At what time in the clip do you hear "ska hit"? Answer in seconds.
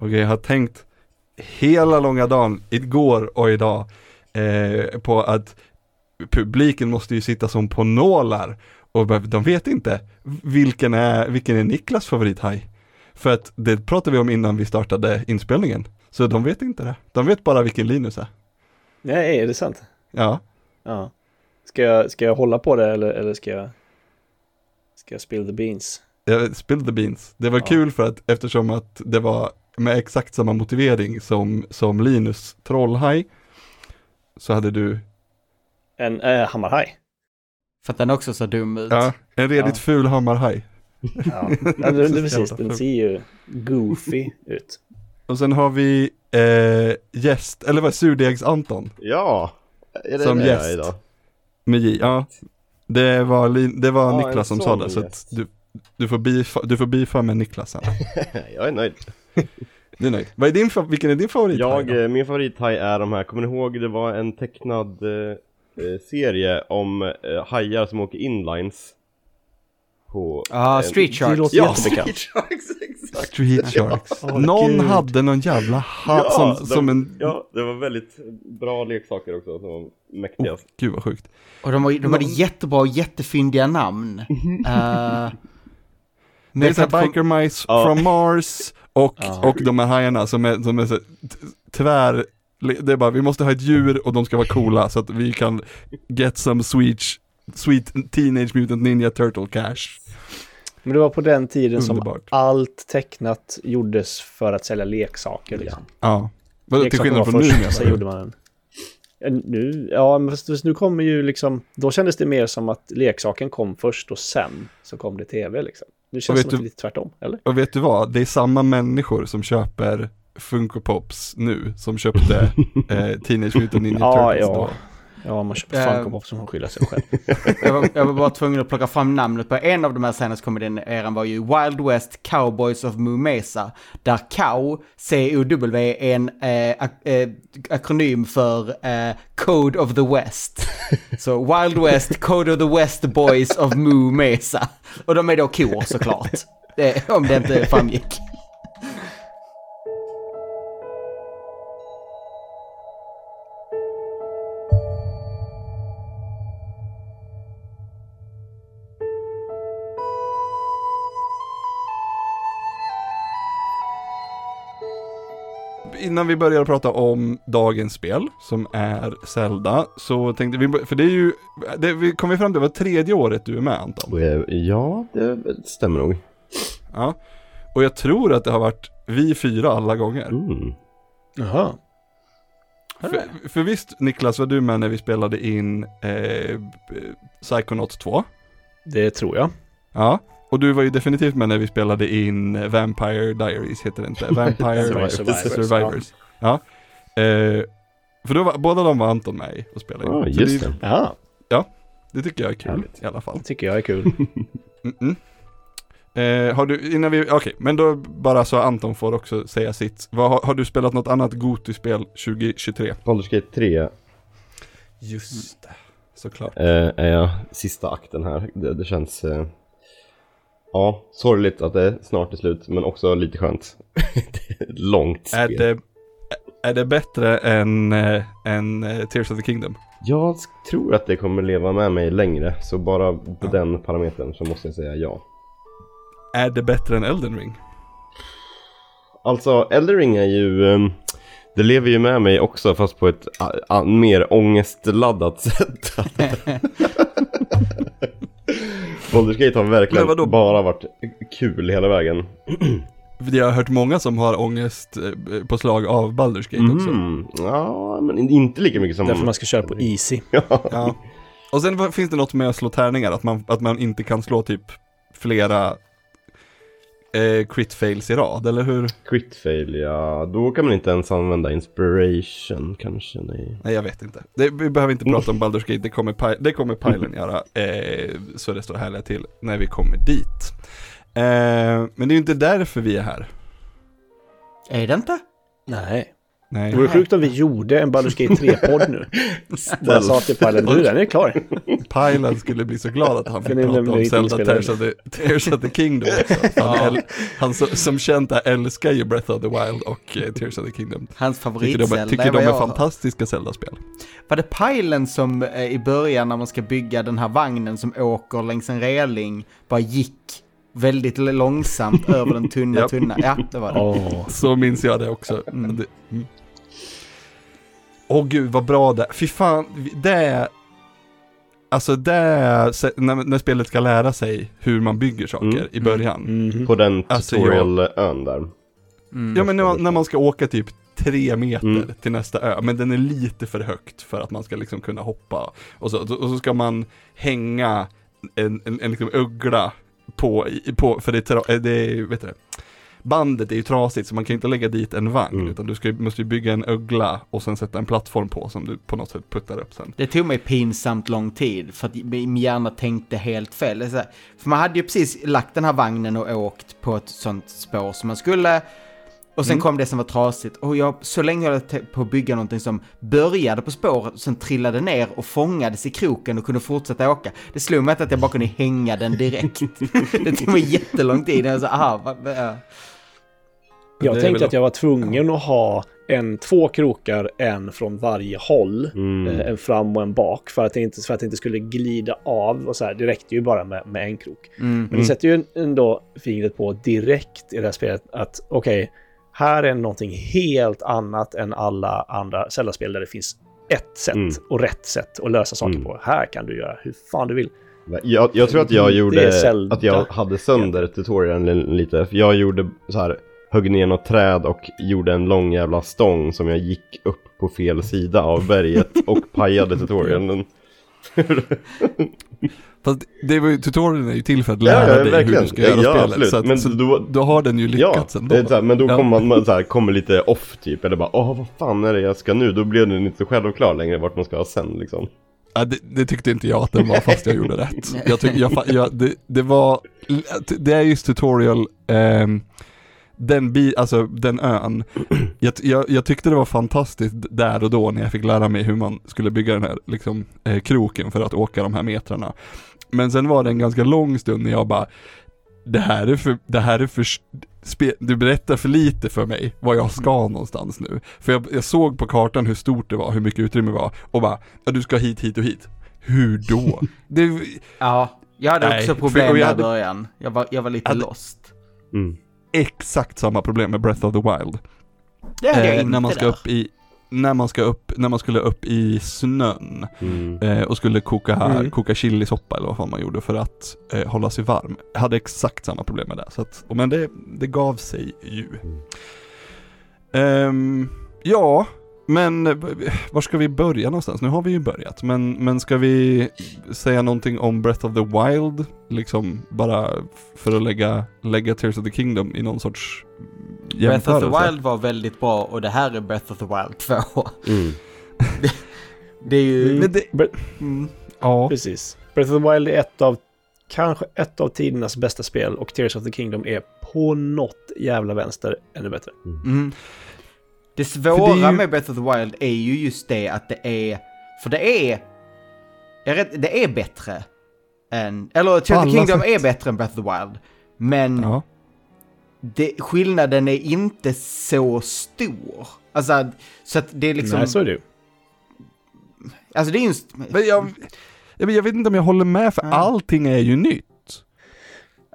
454.82-455.20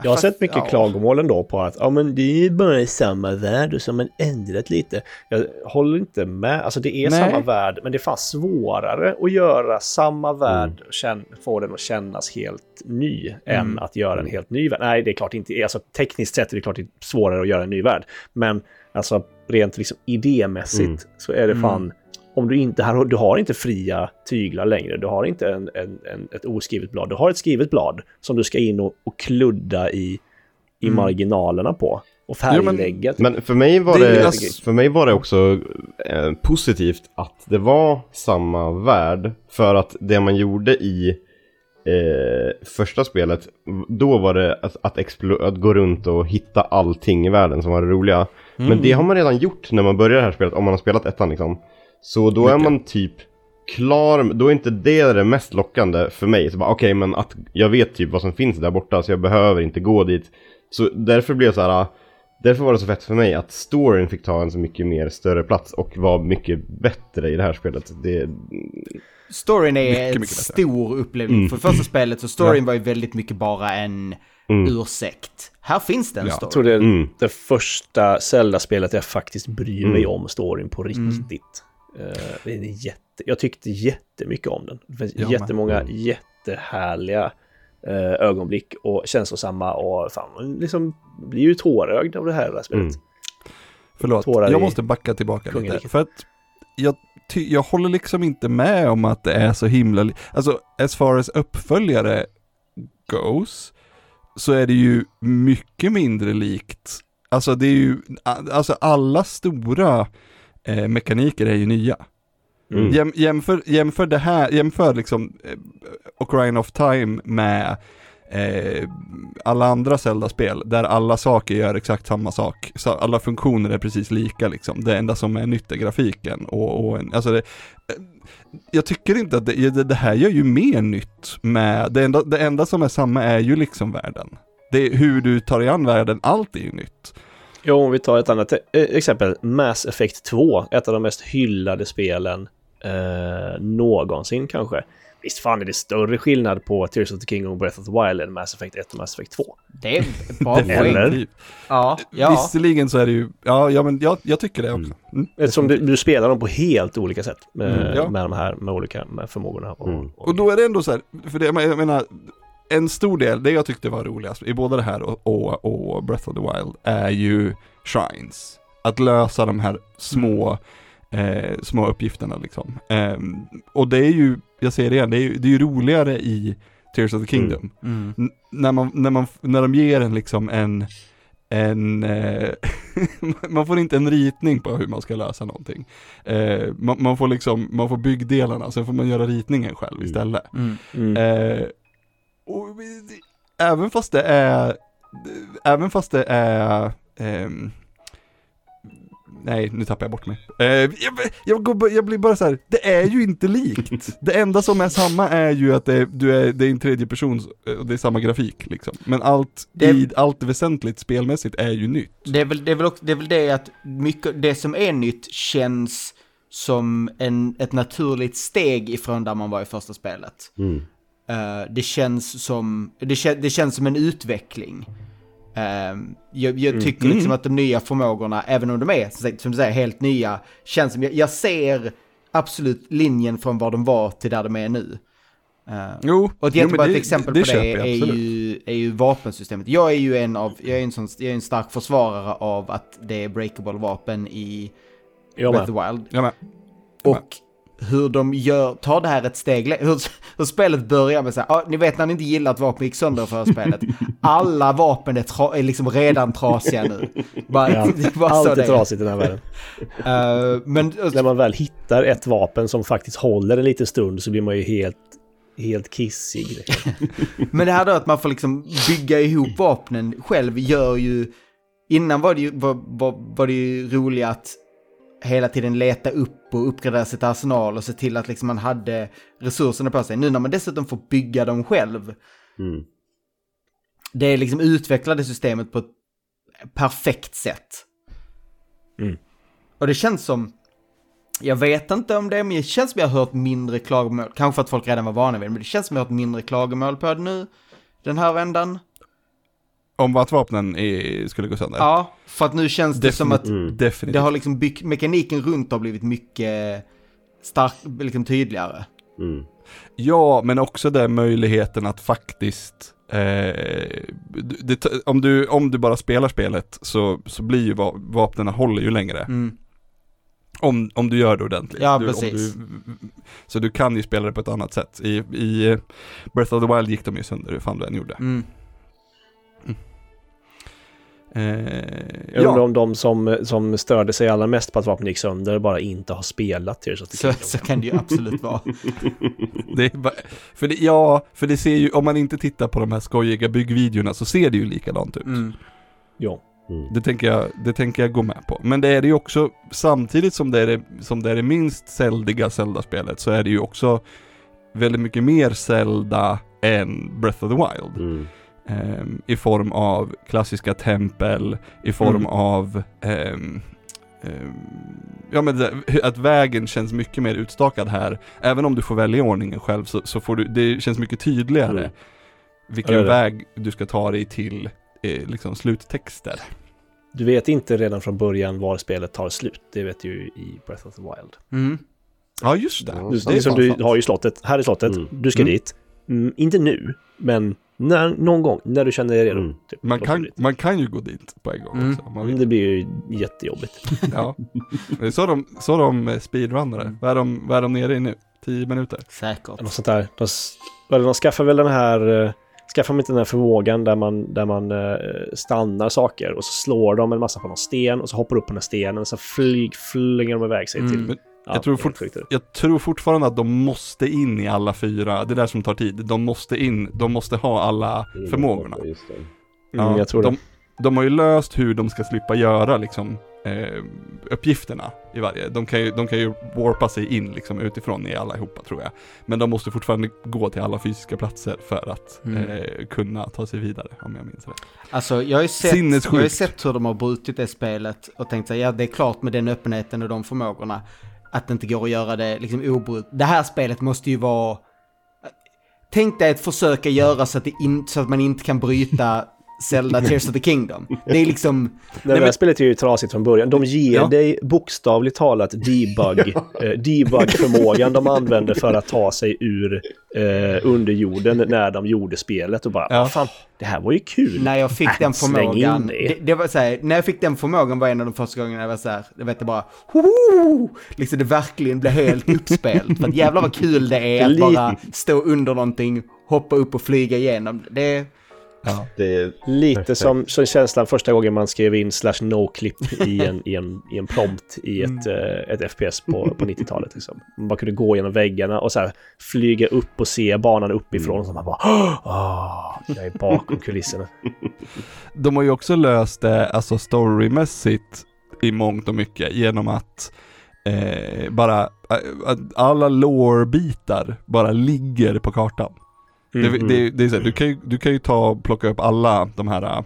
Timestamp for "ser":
231.29-231.91, 341.57-341.75, 344.25-344.49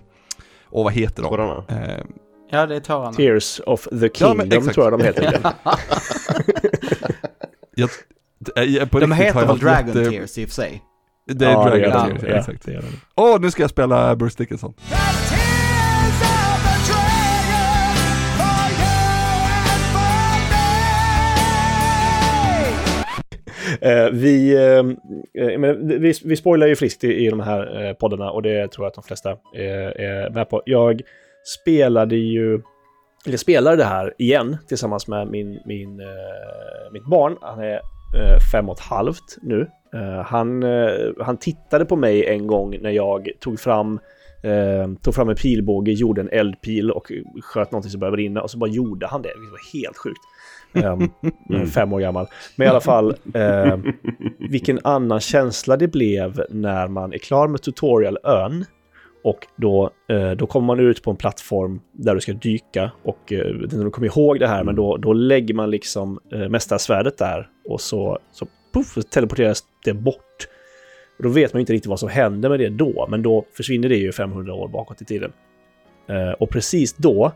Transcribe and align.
åh 0.70 0.84
vad 0.84 0.94
heter 0.94 1.24
de? 1.24 1.30
Tårarna. 1.30 1.64
Eh, 1.70 2.04
ja 2.52 2.66
det 2.66 2.76
är 2.76 2.80
tårarna. 2.80 3.14
Tears 3.14 3.62
of 3.66 3.84
the 3.84 3.96
Ja, 4.02 4.10
Kingdom 4.14 4.52
exakt. 4.52 4.74
tror 4.76 4.86
jag 4.92 5.00
de 5.00 5.06
heter. 5.06 5.40
jag, 7.76 7.90
eh, 8.82 8.88
på 8.88 9.00
De 9.00 9.12
heter 9.12 9.40
jag 9.40 9.48
väl 9.48 9.58
Dragon 9.60 9.88
jätte- 9.88 10.10
Tears 10.10 10.38
i 10.38 10.46
och 10.46 10.50
för 10.50 10.56
sig. 10.56 10.84
Det 11.28 11.46
är 11.46 11.52
Ja, 11.52 11.70
det 11.70 11.80
Dragon 11.80 12.18
Tears, 12.20 12.24
ja, 12.24 12.30
Ja, 12.30 12.36
exakt. 12.38 12.68
Åh, 13.16 13.40
nu 13.42 13.52
ska 13.52 13.64
jag 13.64 13.70
spela 13.70 14.16
Bruce 14.16 14.36
Dickinson. 14.38 14.74
Eh, 23.82 24.10
vi, 24.12 24.56
eh, 24.56 25.44
eh, 25.44 25.60
men 25.60 25.88
vi, 25.88 26.14
vi 26.26 26.36
spoilar 26.36 26.68
ju 26.68 26.76
friskt 26.76 27.04
i, 27.04 27.26
i 27.26 27.30
de 27.30 27.40
här 27.40 27.86
eh, 27.86 27.94
poddarna 27.94 28.32
och 28.32 28.42
det 28.42 28.72
tror 28.72 28.86
jag 28.86 28.90
att 28.90 28.96
de 28.96 29.04
flesta 29.04 29.32
eh, 29.32 30.04
är 30.06 30.30
med 30.30 30.50
på. 30.50 30.62
Jag 30.66 31.02
spelade 31.62 32.16
ju, 32.16 32.62
eller 33.26 33.38
spelar 33.38 33.78
det 33.78 33.84
här 33.84 34.14
igen 34.18 34.58
tillsammans 34.68 35.08
med 35.08 35.28
min, 35.28 35.60
min, 35.66 36.00
eh, 36.00 36.92
mitt 36.92 37.06
barn. 37.06 37.38
Han 37.42 37.60
är 37.60 37.76
eh, 37.76 38.40
fem 38.52 38.70
och 38.70 38.80
ett 38.80 38.86
halvt 38.86 39.38
nu. 39.42 39.68
Eh, 39.94 40.24
han, 40.26 40.64
eh, 40.64 40.90
han 41.20 41.38
tittade 41.38 41.86
på 41.86 41.96
mig 41.96 42.26
en 42.26 42.48
gång 42.48 42.78
när 42.82 42.92
jag 42.92 43.30
tog 43.40 43.60
fram 43.60 44.00
Eh, 44.44 44.88
tog 45.02 45.16
fram 45.16 45.30
en 45.30 45.36
pilbåge, 45.36 45.92
gjorde 45.92 46.22
en 46.22 46.30
eldpil 46.30 46.92
och 46.92 47.12
sköt 47.42 47.72
någonting 47.72 47.92
som 47.92 48.00
började 48.00 48.18
brinna 48.18 48.42
och 48.42 48.52
så 48.52 48.58
bara 48.58 48.70
gjorde 48.70 49.08
han 49.08 49.22
det. 49.22 49.30
Det 49.30 49.52
var 49.52 49.82
helt 49.82 49.98
sjukt. 49.98 50.20
Um, 50.74 51.12
Fem 51.74 51.94
år 51.94 52.00
gammal. 52.00 52.28
Men 52.56 52.68
i 52.68 52.70
alla 52.70 52.82
fall, 52.82 53.16
eh, 53.34 53.78
vilken 54.50 54.80
annan 54.84 55.20
känsla 55.20 55.78
det 55.78 55.88
blev 55.88 56.42
när 56.50 56.88
man 56.88 57.14
är 57.14 57.18
klar 57.18 57.48
med 57.48 57.62
tutorialön. 57.62 58.66
Och 59.24 59.48
då, 59.56 59.92
eh, 60.10 60.32
då 60.32 60.48
kommer 60.48 60.68
man 60.68 60.80
ut 60.80 61.04
på 61.04 61.12
en 61.12 61.18
plattform 61.18 61.82
där 61.92 62.16
du 62.16 62.22
ska 62.22 62.34
dyka. 62.34 62.92
Och 63.04 63.34
eh, 63.34 63.48
om 63.48 63.84
du 63.84 63.90
kommer 63.90 64.08
ihåg 64.08 64.40
det 64.40 64.48
här, 64.48 64.64
men 64.64 64.76
då, 64.76 64.98
då 64.98 65.14
lägger 65.14 65.54
man 65.54 65.72
liksom 65.72 66.20
eh, 66.32 66.50
mästarsvärdet 66.50 67.18
där. 67.18 67.50
Och 67.66 67.82
så, 67.82 68.20
så 68.32 68.48
puff, 68.74 69.06
teleporteras 69.10 69.64
det 69.86 69.94
bort. 69.94 70.48
Och 71.18 71.24
då 71.24 71.30
vet 71.30 71.54
man 71.54 71.60
inte 71.60 71.74
riktigt 71.74 71.90
vad 71.90 72.00
som 72.00 72.10
händer 72.10 72.50
med 72.50 72.60
det 72.60 72.70
då, 72.70 73.08
men 73.10 73.24
då 73.24 73.46
försvinner 73.54 73.90
det 73.90 73.96
ju 73.96 74.12
500 74.12 74.54
år 74.54 74.68
bakåt 74.68 75.02
i 75.02 75.06
tiden. 75.06 75.32
Eh, 76.10 76.32
och 76.32 76.50
precis 76.50 76.94
då 76.94 77.32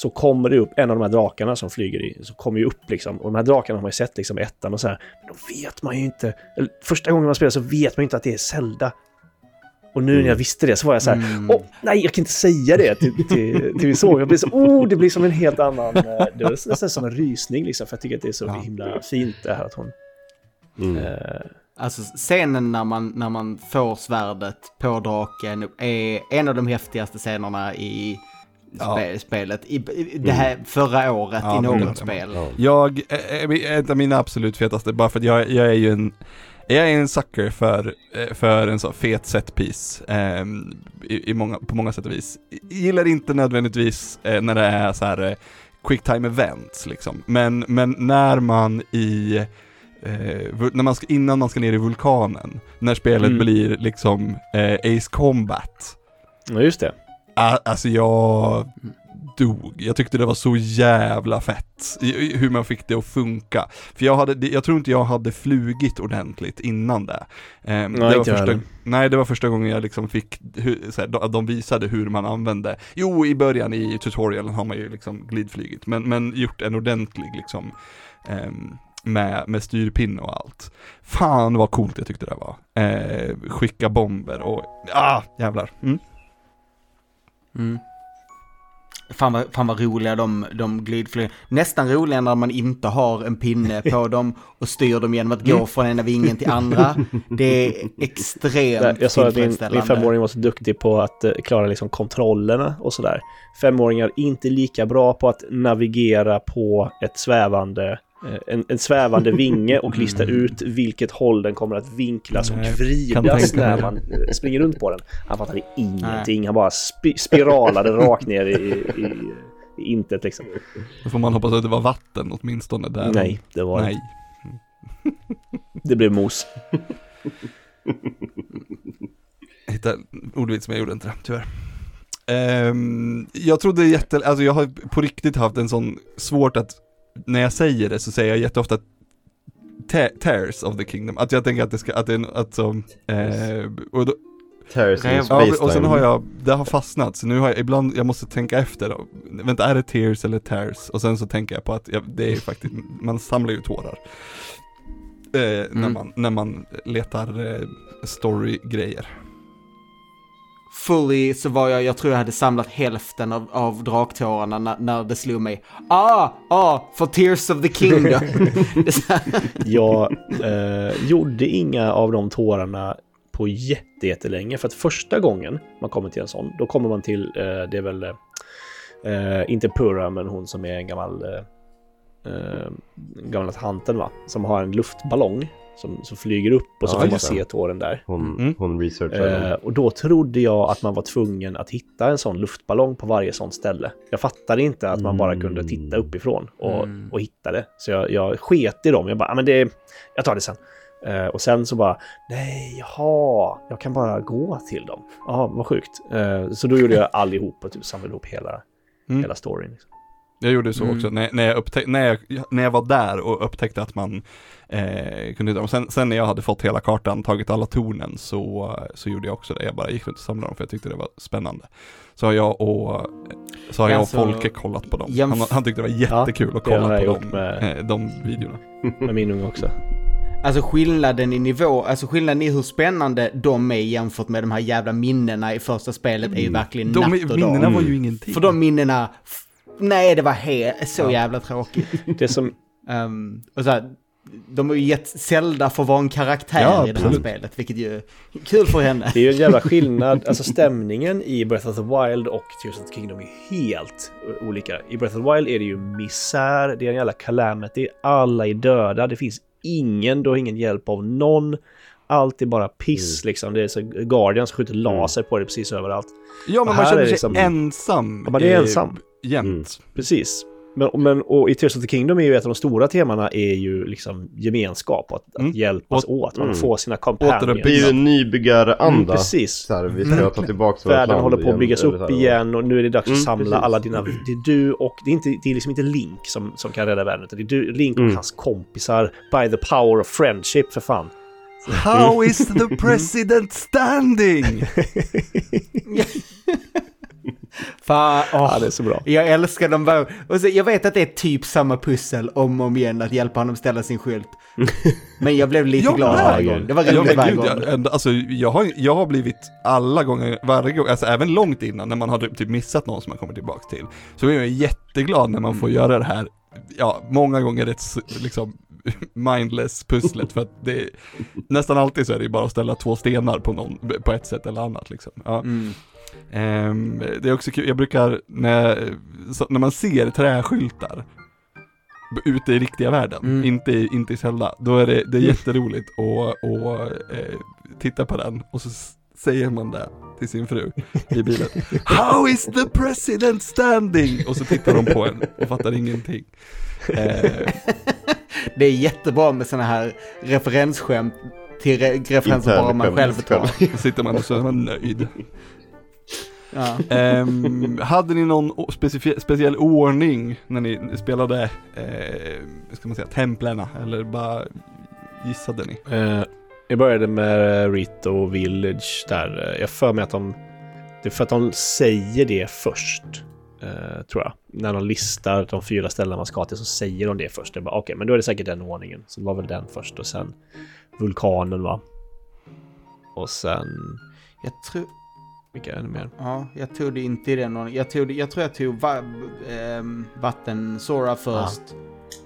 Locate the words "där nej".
122.88-123.40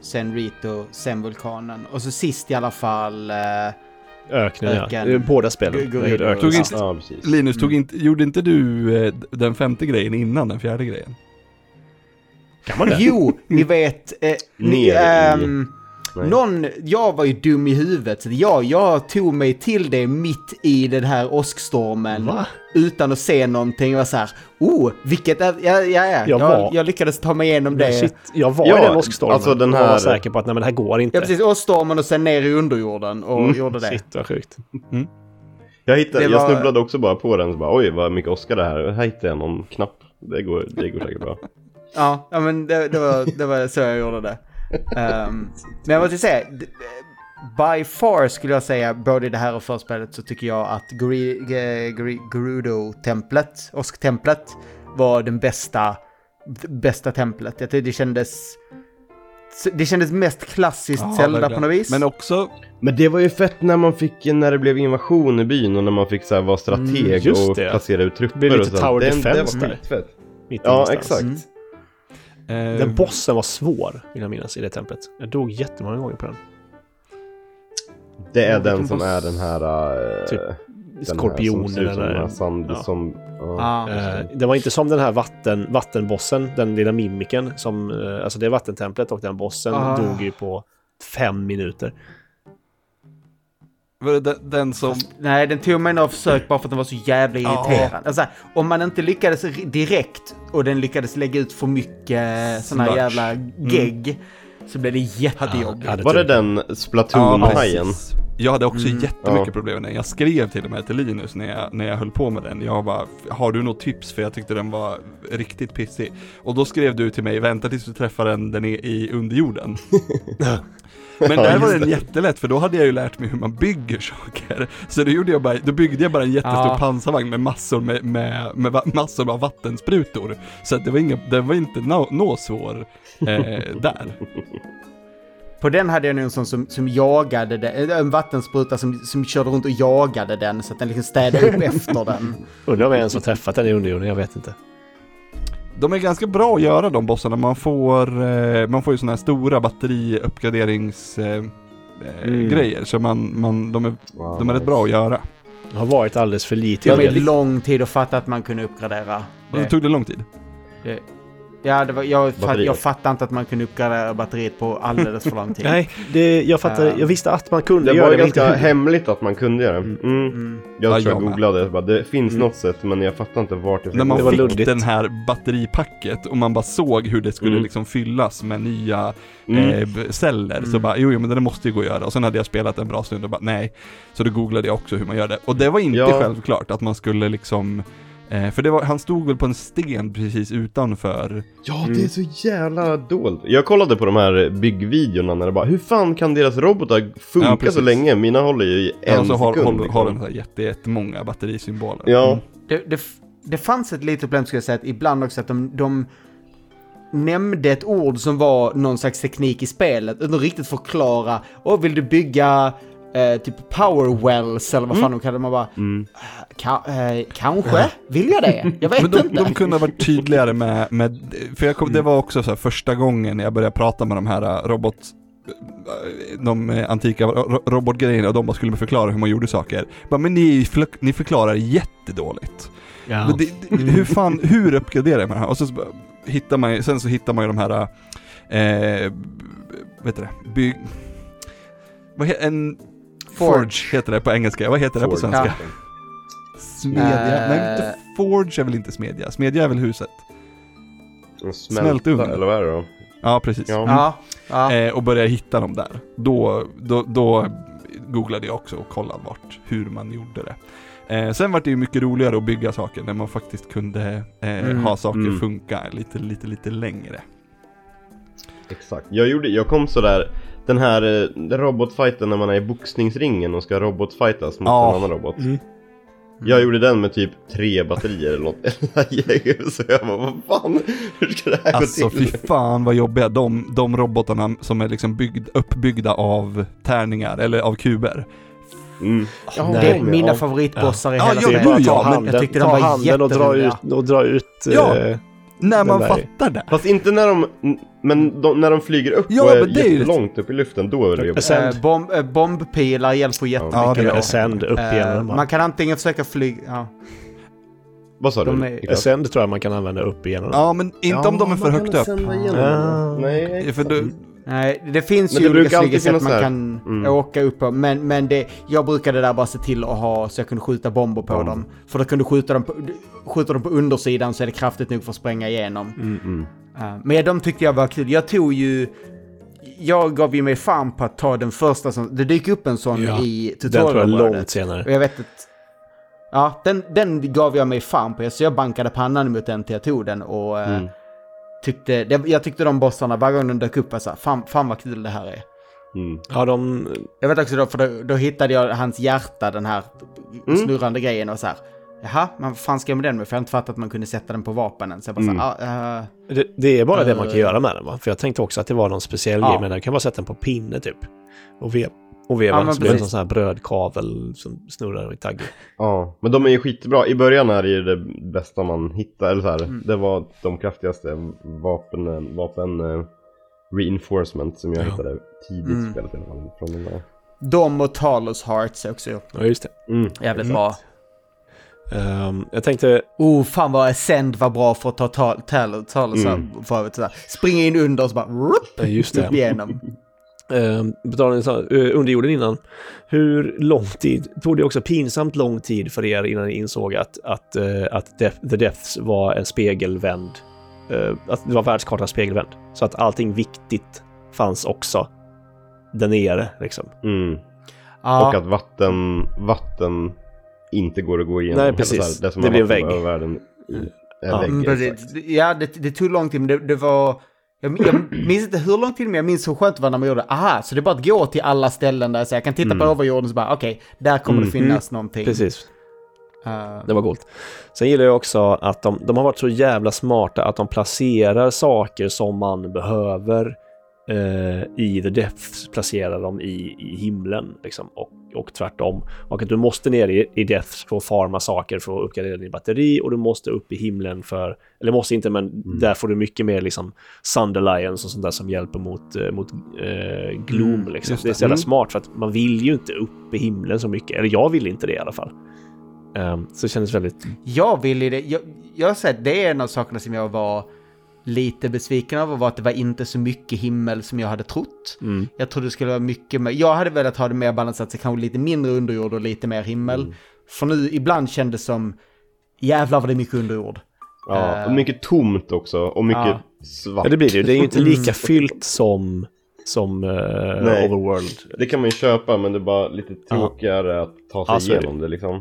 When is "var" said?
17.17-17.25, 23.99-24.05, 26.39-26.71, 28.51-28.67, 29.81-29.87, 36.31-36.49, 42.99-43.39, 43.47-43.69, 54.97-55.23, 63.09-63.19, 69.65-69.69, 73.35-73.43, 84.47-84.55, 94.03-94.13, 96.77-96.85, 106.03-106.15, 114.71-114.99, 121.59-121.73, 130.91-130.99, 131.41-131.55, 161.93-162.03, 168.07-168.11, 174.23-174.31, 185.71-185.81, 188.71-188.83, 208.39-208.75, 222.03-222.17, 261.53-261.61, 292.73-292.81, 327.73-327.87, 343.93-343.99, 358.75-358.89, 369.97-370.25, 384.37-384.51, 399.01-399.33, 401.55-401.63, 416.77-417.21, 419.83-419.91, 426.95-427.03, 460.29-460.65, 462.37-462.49, 462.63-462.71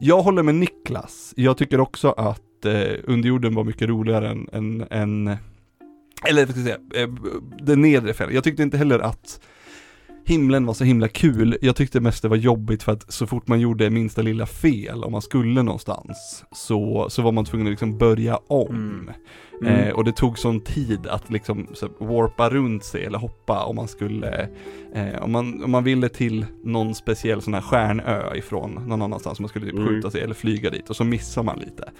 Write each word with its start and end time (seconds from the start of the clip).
Jag 0.00 0.22
håller 0.22 0.42
med 0.42 0.54
Niklas. 0.54 1.32
Jag 1.36 1.56
tycker 1.56 1.80
också 1.80 2.10
att 2.10 2.42
eh, 2.66 2.92
underjorden 3.04 3.54
var 3.54 3.64
mycket 3.64 3.88
roligare 3.88 4.28
än, 4.28 4.48
än, 4.52 4.86
än 4.90 5.36
eller 6.28 6.46
vad 6.46 6.56
ska 6.56 6.70
jag 6.70 6.80
säga, 6.92 7.02
eh, 7.68 7.76
nedre 7.76 8.14
fällan. 8.14 8.34
Jag 8.34 8.44
tyckte 8.44 8.62
inte 8.62 8.76
heller 8.76 8.98
att 8.98 9.40
himlen 10.28 10.66
var 10.66 10.74
så 10.74 10.84
himla 10.84 11.08
kul. 11.08 11.56
Jag 11.60 11.76
tyckte 11.76 12.00
mest 12.00 12.22
det 12.22 12.28
var 12.28 12.36
jobbigt 12.36 12.82
för 12.82 12.92
att 12.92 13.12
så 13.12 13.26
fort 13.26 13.48
man 13.48 13.60
gjorde 13.60 13.90
minsta 13.90 14.22
lilla 14.22 14.46
fel, 14.46 15.04
om 15.04 15.12
man 15.12 15.22
skulle 15.22 15.62
någonstans, 15.62 16.44
så, 16.52 17.06
så 17.10 17.22
var 17.22 17.32
man 17.32 17.44
tvungen 17.44 17.66
att 17.66 17.70
liksom 17.70 17.98
börja 17.98 18.36
om. 18.46 19.10
Mm. 19.62 19.74
Eh, 19.74 19.90
och 19.94 20.04
det 20.04 20.12
tog 20.12 20.38
sån 20.38 20.60
tid 20.60 21.06
att 21.06 21.30
liksom 21.30 21.66
så, 21.74 21.88
warpa 21.98 22.50
runt 22.50 22.84
sig 22.84 23.04
eller 23.04 23.18
hoppa 23.18 23.64
om 23.64 23.76
man 23.76 23.88
skulle, 23.88 24.48
eh, 24.94 25.22
om, 25.22 25.32
man, 25.32 25.64
om 25.64 25.70
man 25.70 25.84
ville 25.84 26.08
till 26.08 26.46
någon 26.64 26.94
speciell 26.94 27.42
sån 27.42 27.54
här 27.54 27.60
stjärnö 27.60 28.34
ifrån 28.34 28.80
någon 28.86 29.02
annanstans, 29.02 29.40
man 29.40 29.48
skulle 29.48 29.66
typ 29.66 29.74
Mm. 29.74 29.88
skjuta 29.88 30.10
sig 30.10 30.20
eller 30.20 30.34
flyga 30.34 30.70
dit 30.70 30.90
och 30.90 30.96
så 30.96 31.04
missar 31.04 31.42
man 31.42 31.58
lite. 31.58 31.90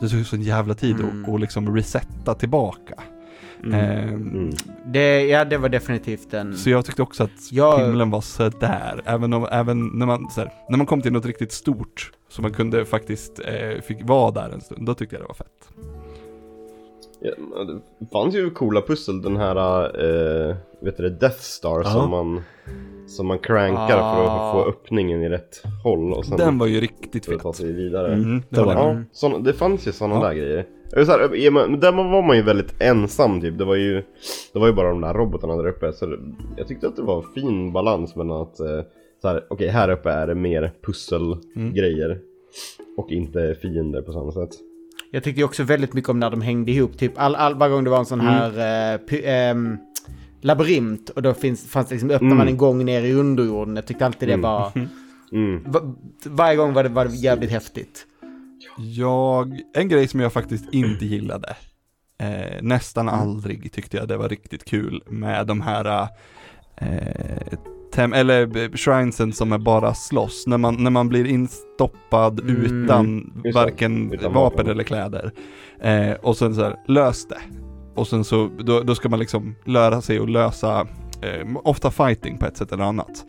Det 0.00 0.08
tog 0.08 0.26
sån 0.26 0.42
jävla 0.42 0.74
tid 0.74 1.00
Mm. 1.00 1.22
att, 1.24 1.28
att 1.34 1.40
liksom 1.40 1.76
resetta 1.76 2.34
tillbaka. 2.34 2.94
Mm. 3.64 3.80
Eh, 3.80 4.12
Mm. 4.12 4.50
Det, 4.86 5.26
ja, 5.26 5.44
det 5.44 5.58
var 5.58 5.68
definitivt 5.68 6.34
en... 6.34 6.56
Så 6.56 6.70
jag 6.70 6.84
tyckte 6.84 7.02
också 7.02 7.24
att 7.24 7.52
Jag- 7.52 7.78
himlen 7.86 8.10
var 8.10 8.20
sådär, 8.20 9.02
även, 9.04 9.32
om, 9.32 9.46
även 9.50 9.86
när, 9.94 10.06
man, 10.06 10.30
så 10.30 10.40
här, 10.40 10.52
när 10.68 10.76
man 10.78 10.86
kom 10.86 11.02
till 11.02 11.12
något 11.12 11.26
riktigt 11.26 11.52
stort, 11.52 12.12
så 12.28 12.42
man 12.42 12.52
kunde 12.52 12.84
faktiskt, 12.84 13.40
eh, 13.44 13.80
fick 13.82 13.98
vara 14.08 14.30
där 14.30 14.50
en 14.54 14.60
stund, 14.60 14.86
då 14.86 14.94
tyckte 14.94 15.16
jag 15.16 15.22
det 15.22 15.28
var 15.28 15.34
fett. 15.34 15.68
Ja, 17.20 17.30
det 18.00 18.06
fanns 18.12 18.34
ju 18.34 18.50
coola 18.50 18.80
pussel, 18.82 19.22
den 19.22 19.36
här, 19.36 19.56
eh, 20.50 20.56
vet 20.80 20.96
du 20.96 21.02
det, 21.02 21.10
Death 21.10 21.38
Star 21.40 21.82
Ja. 21.84 21.90
som 21.90 22.10
man 22.10 22.42
som 23.08 23.26
man 23.26 23.38
crankar 23.38 23.86
för 23.98 24.24
Ah. 24.26 24.48
att 24.50 24.52
få 24.52 24.70
öppningen 24.70 25.22
i 25.22 25.28
rätt 25.28 25.62
håll 25.84 26.12
och 26.12 26.26
sen 26.26 26.36
Den 26.36 26.58
var 26.58 26.66
ju 26.66 26.80
riktigt 26.80 27.26
för 27.26 27.34
att 27.34 27.40
ta 27.42 27.52
fet. 27.52 27.56
sig 27.56 27.72
vidare. 27.72 28.12
Mm. 28.12 28.42
det 28.48 28.62
var 28.62 28.74
det 28.74 28.80
Ja, 28.80 29.02
såna, 29.12 29.38
det 29.38 29.52
fanns 29.52 29.86
ju 29.88 29.92
sådana 29.92 30.14
Ja. 30.14 30.22
där 30.28 30.34
grejer. 30.34 30.66
Jag 30.90 30.96
vill 30.98 31.06
säga, 31.06 31.46
är 31.46 31.50
man- 31.50 31.80
där 31.80 31.92
var 31.92 32.22
man 32.26 32.36
ju 32.36 32.42
väldigt 32.42 32.74
ensam 32.82 33.40
typ. 33.40 33.58
Det 33.58 33.64
var 33.64 33.74
ju, 33.76 34.02
det 34.52 34.58
var 34.58 34.66
ju 34.66 34.72
bara 34.72 34.88
de 34.88 35.00
där 35.00 35.14
robotarna 35.14 35.56
där 35.56 35.66
uppe. 35.68 35.92
Så 35.92 36.16
jag 36.56 36.68
tyckte 36.68 36.88
att 36.88 36.96
det 36.96 37.02
var 37.02 37.24
fin 37.34 37.72
balans 37.72 38.16
mellan 38.16 38.42
att 38.42 38.60
eh, 38.60 38.80
så 39.22 39.28
här, 39.28 39.44
okej 39.50 39.68
här 39.68 39.90
uppe 39.90 40.10
är 40.10 40.26
det 40.26 40.34
mer 40.34 40.72
pusselgrejer. 40.86 42.18
Och 42.96 43.10
inte 43.12 43.56
fiender 43.62 44.02
på 44.02 44.12
samma 44.12 44.32
sätt. 44.32 44.50
Jag 45.10 45.24
tyckte 45.24 45.44
också 45.44 45.62
väldigt 45.62 45.92
mycket 45.92 46.10
om 46.10 46.20
när 46.20 46.30
de 46.30 46.40
hängde 46.40 46.72
ihop. 46.72 46.98
Typ 46.98 47.12
all, 47.16 47.34
all, 47.34 47.54
varje 47.54 47.72
gång 47.74 47.84
det 47.84 47.90
var 47.90 47.98
en 47.98 48.06
sån 48.06 48.20
här 48.20 48.50
eh, 48.94 48.98
py- 48.98 49.22
ehm, 49.24 49.76
labyrint 50.40 51.10
och 51.10 51.22
då 51.22 51.34
finns, 51.34 51.70
fanns 51.70 51.88
det 51.88 51.94
liksom, 51.94 52.10
öppnar 52.10 52.34
man 52.36 52.48
en 52.48 52.56
gång 52.56 52.84
ner 52.84 53.02
i 53.02 53.12
underjorden. 53.12 53.76
Jag 53.76 53.86
tyckte 53.86 54.06
alltid 54.06 54.28
det 54.28 54.36
var... 54.36 54.72
Mm. 55.32 55.62
Va, 55.66 55.80
varje 56.24 56.56
gång 56.56 56.72
var 56.72 56.82
det, 56.82 56.88
var 56.88 57.04
det 57.04 57.14
jävligt 57.14 57.50
häftigt. 57.50 58.06
Jag, 58.78 59.60
en 59.74 59.88
grej 59.88 60.08
som 60.08 60.20
jag 60.20 60.32
faktiskt 60.32 60.74
inte 60.74 61.04
gillade, 61.06 61.56
eh, 62.18 62.62
nästan 62.62 63.08
aldrig 63.08 63.72
tyckte 63.72 63.96
jag 63.96 64.08
det 64.08 64.16
var 64.16 64.28
riktigt 64.28 64.64
kul 64.64 65.02
med 65.06 65.46
de 65.46 65.60
här 65.60 66.08
eh, 66.76 67.58
tem, 67.92 68.12
eller 68.12 68.56
eh, 68.56 68.70
shrinesen 68.72 69.32
som 69.32 69.52
är 69.52 69.58
bara 69.58 69.94
slåss, 69.94 70.44
när 70.46 70.58
man, 70.58 70.74
när 70.84 70.90
man 70.90 71.08
blir 71.08 71.24
instoppad 71.26 72.40
Mm. 72.40 72.56
utan 72.84 73.32
Just 73.44 73.54
varken 73.54 74.12
utan 74.12 74.32
vapen 74.32 74.56
vapen. 74.56 74.68
eller 74.68 74.84
kläder. 74.84 75.32
Eh, 75.80 76.12
och 76.12 76.36
sen 76.36 76.54
så 76.54 76.62
här, 76.62 76.76
lös 76.88 77.28
det. 77.28 77.40
Och 77.94 78.08
sen 78.08 78.24
så, 78.24 78.50
då, 78.58 78.80
då 78.80 78.94
ska 78.94 79.08
man 79.08 79.18
liksom 79.18 79.54
lära 79.64 80.00
sig 80.02 80.18
att 80.18 80.30
lösa, 80.30 80.80
eh, 81.22 81.46
ofta 81.64 81.90
fighting 81.90 82.38
på 82.38 82.46
ett 82.46 82.56
sätt 82.56 82.72
eller 82.72 82.84
annat. 82.84 83.24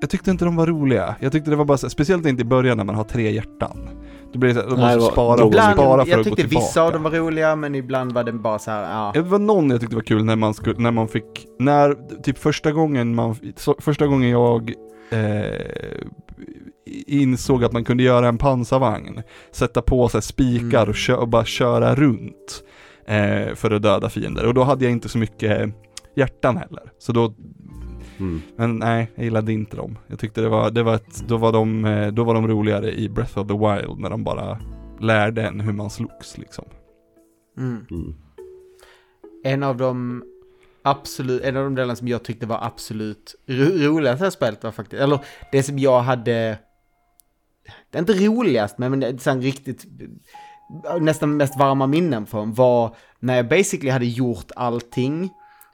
Jag 0.00 0.10
tyckte 0.10 0.30
inte 0.30 0.44
de 0.44 0.56
var 0.56 0.66
roliga. 0.66 1.14
Jag 1.20 1.32
tyckte 1.32 1.50
det 1.50 1.56
var 1.56 1.64
bara 1.64 1.78
så, 1.78 1.90
speciellt 1.90 2.26
inte 2.26 2.42
i 2.42 2.44
början 2.44 2.76
när 2.76 2.84
man 2.84 2.94
har 2.94 3.04
tre 3.04 3.30
hjärtan. 3.30 3.88
Då 4.32 4.38
blir 4.38 4.48
det 4.48 4.54
så, 4.54 4.60
här, 4.60 4.68
de 4.70 4.76
Nej, 4.80 4.84
måste 4.84 4.96
det 4.96 5.00
var- 5.04 5.12
spara 5.12 5.42
och 5.44 5.48
Ibland, 5.48 5.74
spara 5.76 6.04
för 6.04 6.10
jag 6.10 6.20
att 6.20 6.26
gå 6.26 6.30
tyckte 6.30 6.42
tillbaka. 6.48 6.66
vissa 6.66 6.82
av 6.82 6.92
dem 6.92 7.02
var 7.02 7.10
roliga, 7.10 7.56
men 7.56 7.74
ibland 7.74 8.12
var 8.12 8.24
det 8.24 8.32
bara 8.32 8.58
så 8.58 8.70
här, 8.70 8.82
ja. 8.92 9.10
Det 9.14 9.20
var 9.20 9.38
någon 9.38 9.70
jag 9.70 9.80
tyckte 9.80 9.96
var 9.96 10.02
kul 10.02 10.24
när 10.24 10.36
man 10.36 10.54
skulle, 10.54 10.78
när 10.78 10.90
man 10.90 11.08
fick, 11.08 11.46
när, 11.58 11.96
typ 12.22 12.38
första 12.38 12.72
gången 12.72 13.14
man, 13.14 13.36
så, 13.56 13.74
första 13.78 14.06
gången 14.06 14.30
jag 14.30 14.72
eh, 15.10 16.04
insåg 17.06 17.64
att 17.64 17.72
man 17.72 17.84
kunde 17.84 18.02
göra 18.02 18.28
en 18.28 18.38
pansarvagn, 18.38 19.22
sätta 19.52 19.82
på 19.82 20.08
sig 20.08 20.22
spikar 20.22 20.78
Mm. 20.78 20.88
och, 20.90 20.96
kö, 20.96 21.14
och 21.14 21.28
bara 21.28 21.44
köra 21.44 21.94
runt 21.94 22.62
eh, 23.06 23.54
för 23.54 23.70
att 23.70 23.82
döda 23.82 24.08
fiender. 24.10 24.46
Och 24.46 24.54
då 24.54 24.62
hade 24.64 24.84
jag 24.84 24.92
inte 24.92 25.08
så 25.08 25.18
mycket 25.18 25.74
hjärtan 26.16 26.56
heller. 26.56 26.82
Så 26.98 27.12
då, 27.12 27.34
Mm. 28.20 28.40
men 28.56 28.78
nej, 28.78 29.10
jag 29.14 29.24
gillade 29.24 29.52
inte 29.52 29.76
dem. 29.76 29.98
Jag 30.06 30.18
tyckte 30.18 30.40
det 30.40 30.48
var, 30.48 30.70
det 30.70 30.82
var 30.82 30.94
ett, 30.94 31.24
då 31.28 31.36
var 31.36 31.52
de, 31.52 31.84
eh, 31.84 32.08
då 32.08 32.24
var 32.24 32.34
de 32.34 32.48
roligare 32.48 32.92
i 32.92 33.08
Breath 33.08 33.38
of 33.38 33.48
the 33.48 33.54
Wild 33.54 33.98
när 33.98 34.10
de 34.10 34.24
bara 34.24 34.58
lärde 35.00 35.42
en 35.42 35.60
hur 35.60 35.72
man 35.72 35.90
slogs 35.90 36.38
liksom. 36.38 36.64
Mm. 37.58 37.86
Mm. 37.90 38.14
En 39.44 39.62
av 39.62 39.76
de 39.76 40.22
absolut, 40.82 41.42
en 41.42 41.56
av 41.56 41.64
de 41.64 41.74
delarna 41.74 41.96
som 41.96 42.08
jag 42.08 42.22
tyckte 42.22 42.46
var 42.46 42.58
absolut 42.62 43.34
ro 43.46 43.64
roligast 43.64 44.22
i 44.22 44.30
spelet 44.30 44.64
var 44.64 44.72
faktiskt, 44.72 45.02
eller 45.02 45.18
det 45.52 45.62
som 45.62 45.78
jag 45.78 46.00
hade, 46.00 46.58
det 47.90 47.98
är 47.98 47.98
inte 47.98 48.12
roligast, 48.12 48.78
men 48.78 48.90
men 48.90 49.00
det 49.00 49.26
är 49.26 49.40
riktigt, 49.40 49.86
nästan 51.00 51.36
mest 51.36 51.58
varma 51.58 51.86
minnen 51.86 52.26
från 52.26 52.54
var 52.54 52.96
när 53.20 53.36
jag 53.36 53.48
basically 53.48 53.90
hade 53.90 54.06
gjort 54.06 54.50
allting, 54.56 55.30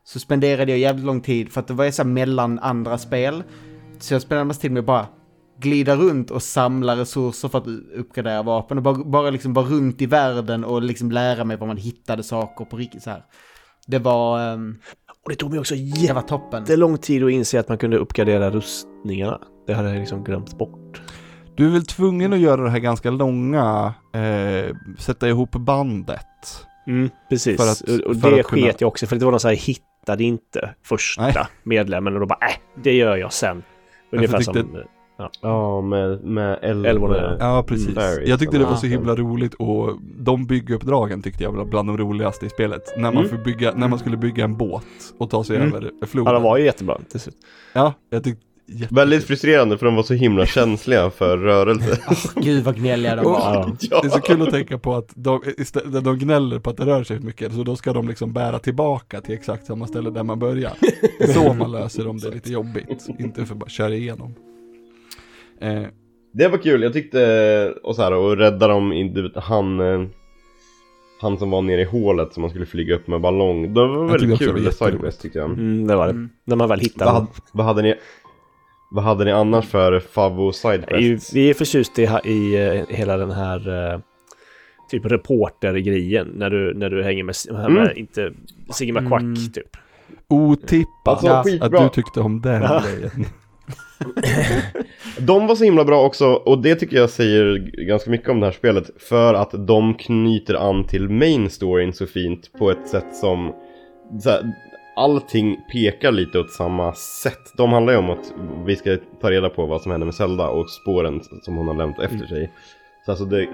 så 0.07 0.21
spenderade 0.21 0.73
jag 0.73 0.79
jävligt 0.79 1.05
lång 1.05 1.21
tid, 1.21 1.53
för 1.53 1.61
att 1.61 1.67
det 1.67 1.75
var 1.75 1.85
ju 1.85 1.93
så 1.93 2.03
här 2.03 2.11
mellan 2.11 2.59
andra 2.59 2.99
spel, 2.99 3.43
så 3.99 4.15
jag 4.15 4.23
spenderade 4.23 4.45
mest 4.45 4.61
tid 4.61 4.73
med 4.73 4.81
att 4.81 4.87
bara 4.87 5.07
glida 5.61 5.97
runt 5.97 6.31
och 6.31 6.43
samla 6.43 6.97
resurser 6.97 7.49
för 7.49 7.59
att 7.59 7.67
uppgradera 7.97 8.43
vapen 8.43 8.77
och 8.77 8.83
bara, 8.83 9.05
bara 9.05 9.31
liksom 9.31 9.53
vara 9.53 9.67
runt 9.67 10.03
i 10.03 10.07
världen 10.07 10.65
och 10.65 10.83
liksom 10.83 11.11
lära 11.11 11.45
mig 11.45 11.57
var 11.57 11.67
man 11.67 11.77
hittade 11.77 12.23
saker 12.23 12.65
på 12.65 12.77
riktigt 12.77 13.03
så 13.03 13.11
här. 13.11 13.23
Det 13.87 13.99
var, 13.99 14.53
ehm, 14.53 14.79
Och 15.25 15.31
det 15.31 15.37
tog 15.37 15.51
mig 15.51 15.61
också 15.61 15.75
jättelång 15.75 16.99
tid 16.99 17.25
att 17.25 17.31
inse 17.31 17.61
att 17.61 17.69
man 17.69 17.79
kunde 17.79 17.97
uppgradera 17.97 18.51
rustningarna. 18.51 19.41
Det 19.67 19.75
hade 19.75 19.89
jag 19.89 19.99
liksom 19.99 20.25
glömt 20.25 20.59
bort. 20.59 21.03
Du 21.57 21.67
är 21.67 21.71
väl 21.71 21.87
tvungen 21.87 22.33
att 22.33 22.39
göra 22.39 22.63
det 22.65 22.71
här 22.71 22.79
ganska 22.79 23.11
långa, 23.11 23.95
eh, 24.15 24.77
sätta 24.99 25.29
ihop 25.29 25.51
bandet. 25.51 26.67
Mm, 26.87 27.11
precis. 27.29 27.57
För 27.57 27.69
att- 27.71 28.01
och 28.07 28.17
det 28.17 28.41
att 28.41 28.47
kunna- 28.47 28.63
sket 28.67 28.81
jag 28.81 28.89
också 28.89 29.07
för 29.07 29.17
det 29.17 29.25
var 29.25 29.33
någon 29.33 29.41
så 29.41 29.49
här, 29.49 29.55
hittade 29.55 30.25
inte 30.25 30.75
första 30.83 31.23
Nej. 31.23 31.35
medlemmen 31.63 32.15
och 32.15 32.21
då 32.21 32.27
bara, 32.27 32.39
äh, 32.47 32.83
det 32.83 32.93
gör 32.93 33.17
jag 33.17 33.33
sen. 33.33 33.63
Ungefär 34.13 34.35
jag 34.35 34.45
som... 34.45 34.55
tyckte- 34.55 34.85
Ja, 35.43 35.81
med, 35.81 36.25
med 36.25 36.59
älv... 36.63 36.87
Älvorna, 36.87 37.37
Ja, 37.41 37.65
precis. 37.69 37.95
Berries 37.95 38.29
Jag 38.29 38.39
tyckte 38.39 38.59
det 38.59 38.65
var 38.65 38.75
så 38.75 38.87
himla 38.87 39.17
roligt 39.17 39.55
och 39.55 39.99
de 40.19 40.47
bygguppdragen 40.47 41.23
tyckte 41.23 41.43
jag 41.43 41.53
var 41.53 41.65
bland 41.65 41.89
de 41.89 41.99
roligaste 41.99 42.47
i 42.47 42.49
spelet. 42.49 42.83
När 42.97 43.13
man, 43.13 43.27
Mm. 43.27 43.43
bygga, 43.43 43.73
när 43.73 43.89
man 43.89 43.99
skulle 43.99 44.17
bygga 44.17 44.45
en 44.45 44.57
båt 44.57 44.85
och 45.19 45.31
ta 45.31 45.45
sig 45.45 45.57
Mm. 45.57 45.69
över 45.75 45.91
floden. 46.07 46.27
Ja, 46.33 46.33
de 46.41 46.43
var 46.43 46.57
ju 46.59 46.65
jättebra 46.65 46.99
till 47.11 47.21
slut. 47.21 47.37
Ja, 47.73 47.93
jag 48.11 48.25
tyckte 48.25 48.43
jätte- 48.67 48.95
Väldigt 48.95 49.25
frustrerande 49.25 49.79
för 49.79 49.87
de 49.87 49.95
var 49.97 50.03
så 50.03 50.15
himla 50.15 50.47
känsliga 50.47 51.11
för 51.11 51.39
rörelse. 51.39 51.99
Gud 52.37 52.65
vad 52.65 52.77
gnälliga 52.77 53.17
de 53.17 53.25
var. 53.25 53.77
Ja. 53.91 54.01
Det 54.03 54.07
är 54.07 54.11
så 54.11 54.21
kul 54.21 54.43
att 54.43 54.51
tänka 54.51 54.79
på 54.79 54.95
att 54.95 55.13
de, 55.15 55.41
istället, 55.59 56.05
de 56.05 56.19
gnäller 56.19 56.59
på 56.59 56.71
att 56.71 56.77
det 56.77 56.85
rör 56.87 57.05
sig 57.05 57.21
mycket, 57.21 57.53
så 57.55 57.63
då 57.63 57.77
ska 57.77 57.93
de 57.93 58.09
liksom 58.09 58.33
bära 58.33 58.59
tillbaka 58.59 59.21
till 59.21 59.35
exakt 59.35 59.67
samma 59.67 59.87
ställe 59.87 60.11
där 60.11 60.23
man 60.23 60.39
börjar. 60.39 60.73
Det 61.19 61.25
är 61.25 61.33
så 61.33 61.55
man 61.59 61.73
löser 61.73 62.09
om 62.09 62.19
det 62.19 62.29
är 62.29 62.33
lite 62.33 62.53
jobbigt, 62.53 63.07
inte 63.19 63.47
för 63.47 63.55
att 63.55 63.61
bara 63.61 63.69
köra 63.71 63.95
igenom. 63.95 64.35
Eh, 65.61 65.83
Det 66.33 66.49
var 66.49 66.59
kul, 66.59 66.83
jag 66.83 66.93
tyckte, 66.93 67.75
och 67.83 67.97
så 67.97 68.03
här, 68.03 68.13
och 68.13 68.37
rädda 68.37 68.69
dem, 68.69 69.11
du 69.15 69.23
vet, 69.23 69.37
han, 69.45 69.81
eh, 69.81 70.07
han 71.21 71.39
som 71.39 71.51
var 71.51 71.63
nere 71.63 71.81
i 71.81 71.85
hålet 71.85 72.33
som 72.35 72.41
man 72.41 72.51
skulle 72.51 72.67
flyga 72.67 72.95
upp 72.95 73.07
med 73.07 73.21
ballong. 73.21 73.75
Det 73.75 73.81
var 73.81 74.07
väldigt 74.09 74.31
det 74.31 74.37
kul, 74.37 74.47
jätteroligt. 74.47 74.79
sidequest 74.79 75.23
tyckte 75.23 75.39
jag. 75.39 75.51
Mm, 75.51 75.87
det 75.87 75.97
var 75.97 76.07
det. 76.07 76.11
Mm. 76.13 76.29
När 76.45 76.57
man 76.57 76.69
väl 76.69 76.81
hittade 76.81 77.13
Vad, 77.13 77.27
vad, 77.53 77.67
hade 77.67 77.83
ni, 77.83 77.95
vad 78.97 79.05
hade 79.05 79.25
ni 79.25 79.31
annars 79.33 79.67
för 79.67 80.01
favvo 80.01 80.37
Vi 80.43 80.47
är 80.47 80.47
ju- 80.47 80.53
sidequests? 80.53 81.33
Vi 81.35 81.51
är 81.51 81.55
förtjust 81.55 81.99
i, 81.99 82.03
i 82.25 82.67
eh, 82.89 82.97
hela 82.97 83.17
den 83.17 83.31
här 83.31 83.93
eh, 83.93 84.01
typ 84.91 85.07
reportergrejen 85.07 86.27
när 86.35 86.51
du, 86.51 86.75
när 86.75 86.91
du 86.91 87.03
hänger 87.03 87.25
med, 87.25 87.35
med 87.51 87.67
Mm. 87.67 87.89
inte 87.97 88.33
Sigma 88.73 89.01
Quack 89.01 89.21
Mm. 89.23 89.35
typ. 89.55 89.69
otippat 90.29 91.25
Alltså, 91.25 91.51
Ja. 91.51 91.65
att 91.67 91.73
du 91.73 91.89
tyckte 92.03 92.21
om 92.21 92.41
den 92.41 92.63
Ja. 92.63 92.83
grejen. 92.95 93.11
De 95.21 95.47
var 95.47 95.55
så 95.55 95.65
himla 95.65 95.85
bra 95.85 96.03
också, 96.07 96.27
och 96.27 96.63
det 96.63 96.75
tycker 96.75 96.97
jag 96.97 97.11
säger 97.11 97.57
ganska 97.87 98.11
mycket 98.11 98.29
om 98.29 98.41
det 98.41 98.47
här 98.47 98.53
spelet. 98.53 98.91
För 99.03 99.35
att 99.35 99.67
de 99.67 99.95
knyter 99.95 100.55
an 100.55 100.85
till 100.87 101.09
main 101.09 101.51
storyn 101.51 101.93
så 101.93 102.07
fint 102.07 102.53
på 102.59 102.71
ett 102.71 102.89
sätt 102.89 103.17
som... 103.17 103.53
Så 104.23 104.31
här, 104.31 104.53
allting 104.97 105.61
pekar 105.73 106.13
lite 106.13 106.39
åt 106.39 106.51
samma 106.51 106.95
sätt. 106.95 107.53
De 107.57 107.73
handlar 107.73 107.93
ju 107.93 107.99
om 107.99 108.11
att 108.11 108.33
vi 108.65 108.77
ska 108.77 108.97
ta 109.21 109.31
reda 109.31 109.51
på 109.51 109.67
vad 109.67 109.83
som 109.83 109.91
händer 109.91 110.05
med 110.05 110.15
Zelda 110.15 110.49
och 110.49 110.71
spåren 110.71 111.21
som 111.43 111.57
hon 111.57 111.69
har 111.69 111.75
lämnat 111.75 112.01
efter 112.01 112.27
sig. 112.27 112.53
Så 113.05 113.11
alltså 113.11 113.25
det, 113.25 113.49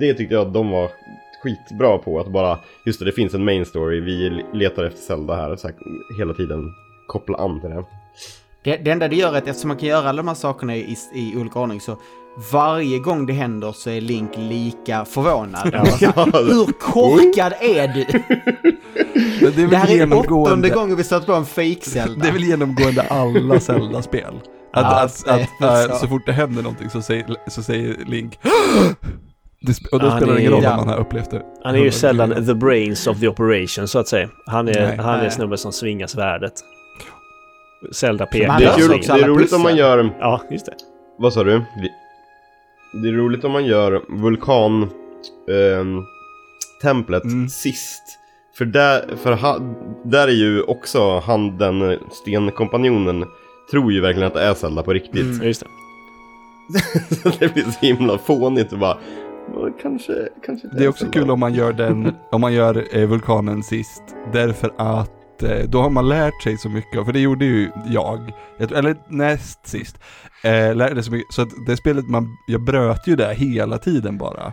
det 0.00 0.14
tyckte 0.14 0.34
jag 0.34 0.46
att 0.46 0.54
de 0.54 0.70
var 0.70 0.90
skitbra 1.42 1.98
på. 1.98 2.20
Att 2.20 2.32
bara, 2.32 2.58
just 2.86 2.98
det, 2.98 3.04
det 3.04 3.12
finns 3.12 3.34
en 3.34 3.44
main 3.44 3.66
story, 3.66 4.00
vi 4.00 4.44
letar 4.52 4.84
efter 4.84 5.00
Zelda 5.00 5.34
här. 5.34 5.56
Så 5.56 5.68
här 5.68 5.76
hela 6.18 6.34
tiden 6.34 6.72
koppla 7.06 7.38
an 7.38 7.60
till 7.60 7.70
det. 7.70 7.84
Det, 8.62 8.76
det 8.76 8.90
enda 8.90 9.08
det 9.08 9.16
gör 9.16 9.32
är 9.32 9.38
att 9.38 9.48
eftersom 9.48 9.68
man 9.68 9.76
kan 9.76 9.88
göra 9.88 10.08
alla 10.08 10.22
de 10.22 10.28
här 10.28 10.34
sakerna 10.34 10.76
i, 10.76 10.96
i 11.14 11.36
olika 11.36 11.60
ordning 11.60 11.80
så 11.80 11.96
varje 12.52 12.98
gång 12.98 13.26
det 13.26 13.32
händer 13.32 13.72
så 13.72 13.90
är 13.90 14.00
Link 14.00 14.30
lika 14.36 15.04
förvånad. 15.04 15.74
Hur 16.48 16.72
korkad 16.72 17.52
är 17.60 17.88
du? 17.88 18.04
Men 19.42 19.52
det 19.56 19.62
är 19.62 19.66
Det 19.68 19.76
här 19.76 20.00
är 20.00 20.12
åttonde 20.32 20.68
gången 20.68 20.96
vi 20.96 21.04
stöter 21.04 21.26
på 21.26 21.32
en 21.32 21.44
fake-Zelda. 21.44 22.22
det 22.22 22.28
är 22.28 22.32
väl 22.32 22.44
genomgående 22.44 23.02
alla 23.02 23.60
Zelda-spel. 23.60 24.34
Att, 24.72 24.82
Ja, 24.82 25.02
att, 25.02 25.26
är 25.26 25.32
att, 25.66 25.88
äh, 25.88 25.92
så. 25.94 25.98
så 26.00 26.06
fort 26.08 26.26
det 26.26 26.32
händer 26.32 26.62
någonting 26.62 26.90
så 26.90 27.02
säger, 27.02 27.26
så 27.48 27.62
säger 27.62 27.96
Link 28.06 28.38
det, 29.60 29.72
sp- 29.72 29.88
Och 29.92 30.00
då 30.00 30.06
Ja, 30.06 30.16
spelar 30.16 30.34
det 30.34 30.40
ingen 30.40 30.52
roll 30.52 30.62
ja. 30.62 30.70
om 30.70 30.76
man 30.76 30.88
har 30.88 30.96
upplevt 31.00 31.30
det. 31.30 31.42
Han 31.64 31.74
är 31.74 31.78
ju 31.78 31.90
sällan 31.90 32.46
the 32.46 32.54
brains 32.54 33.06
of 33.06 33.20
the 33.20 33.28
operation 33.28 33.88
så 33.88 33.98
att 33.98 34.08
säga. 34.08 34.28
Han 34.46 34.68
är, 34.68 34.72
Nej. 34.86 34.96
han 34.96 35.14
är 35.14 35.22
Nej. 35.22 35.30
snubben 35.30 35.58
som 35.58 35.72
svingar 35.72 36.06
svärdet. 36.06 36.52
Zelda 37.92 38.24
han 38.24 38.60
Det 38.60 38.66
är, 38.66 38.74
kul, 38.76 39.00
det 39.06 39.08
är 39.12 39.26
roligt 39.28 39.52
om 39.52 39.62
man 39.62 39.76
gör... 39.76 40.14
Ja, 40.20 40.40
just 40.50 40.66
det. 40.66 40.72
Vad 41.18 41.32
sa 41.32 41.44
du? 41.44 41.64
Det 42.92 43.08
är 43.08 43.12
roligt 43.12 43.44
om 43.44 43.52
man 43.52 43.64
gör 43.66 44.02
vulkan 44.08 44.82
ehm, 45.50 46.02
templet 46.82 47.24
Mm. 47.24 47.48
sist. 47.48 48.02
För, 48.58 48.64
där, 48.64 49.16
för 49.16 49.32
ha, 49.32 49.58
där 50.04 50.28
är 50.28 50.32
ju 50.32 50.62
också 50.62 51.18
han, 51.18 51.58
den 51.58 51.90
eh, 51.90 51.98
stenkompanjonen, 52.10 53.24
tror 53.70 53.92
ju 53.92 54.00
verkligen 54.00 54.26
att 54.26 54.34
det 54.34 54.42
är 54.42 54.54
Zelda 54.54 54.82
på 54.82 54.92
riktigt. 54.92 55.22
Mm. 55.34 55.46
Just 55.46 55.62
det. 55.62 55.68
Så 57.14 57.30
det 57.38 57.54
blir 57.54 57.62
så 57.64 57.86
himla 57.86 58.18
fånigt 58.18 58.72
och 58.72 58.78
bara, 58.78 58.98
"Ja, 59.54 59.68
kanske, 59.82 60.28
kanske 60.46 60.66
inte 60.66 60.78
Det 60.78 60.84
är 60.84 60.88
också 60.88 61.04
Zelda." 61.04 61.20
kul 61.20 61.30
om 61.30 61.40
man 61.40 61.54
gör 61.54 61.72
den, 61.72 62.12
om 62.30 62.40
man 62.40 62.52
gör 62.52 62.84
eh, 62.96 63.08
vulkanen 63.08 63.62
sist, 63.62 64.02
därför 64.32 64.70
att 64.76 65.10
eh, 65.42 65.68
då 65.68 65.80
har 65.82 65.90
man 65.90 66.08
lärt 66.08 66.42
sig 66.42 66.58
så 66.58 66.68
mycket, 66.68 67.04
för 67.04 67.12
det 67.12 67.20
gjorde 67.20 67.44
ju 67.44 67.70
jag, 67.86 68.32
eller 68.58 68.96
näst 69.08 69.66
sist, 69.66 69.96
eh, 70.44 70.74
lärde 70.74 71.02
så 71.02 71.12
mycket, 71.12 71.34
så 71.34 71.42
att 71.42 71.48
det 71.66 71.76
spelet 71.76 72.08
man, 72.08 72.36
jag 72.46 72.64
bröt 72.64 73.06
ju 73.06 73.16
det 73.16 73.34
hela 73.34 73.78
tiden 73.78 74.18
bara. 74.18 74.52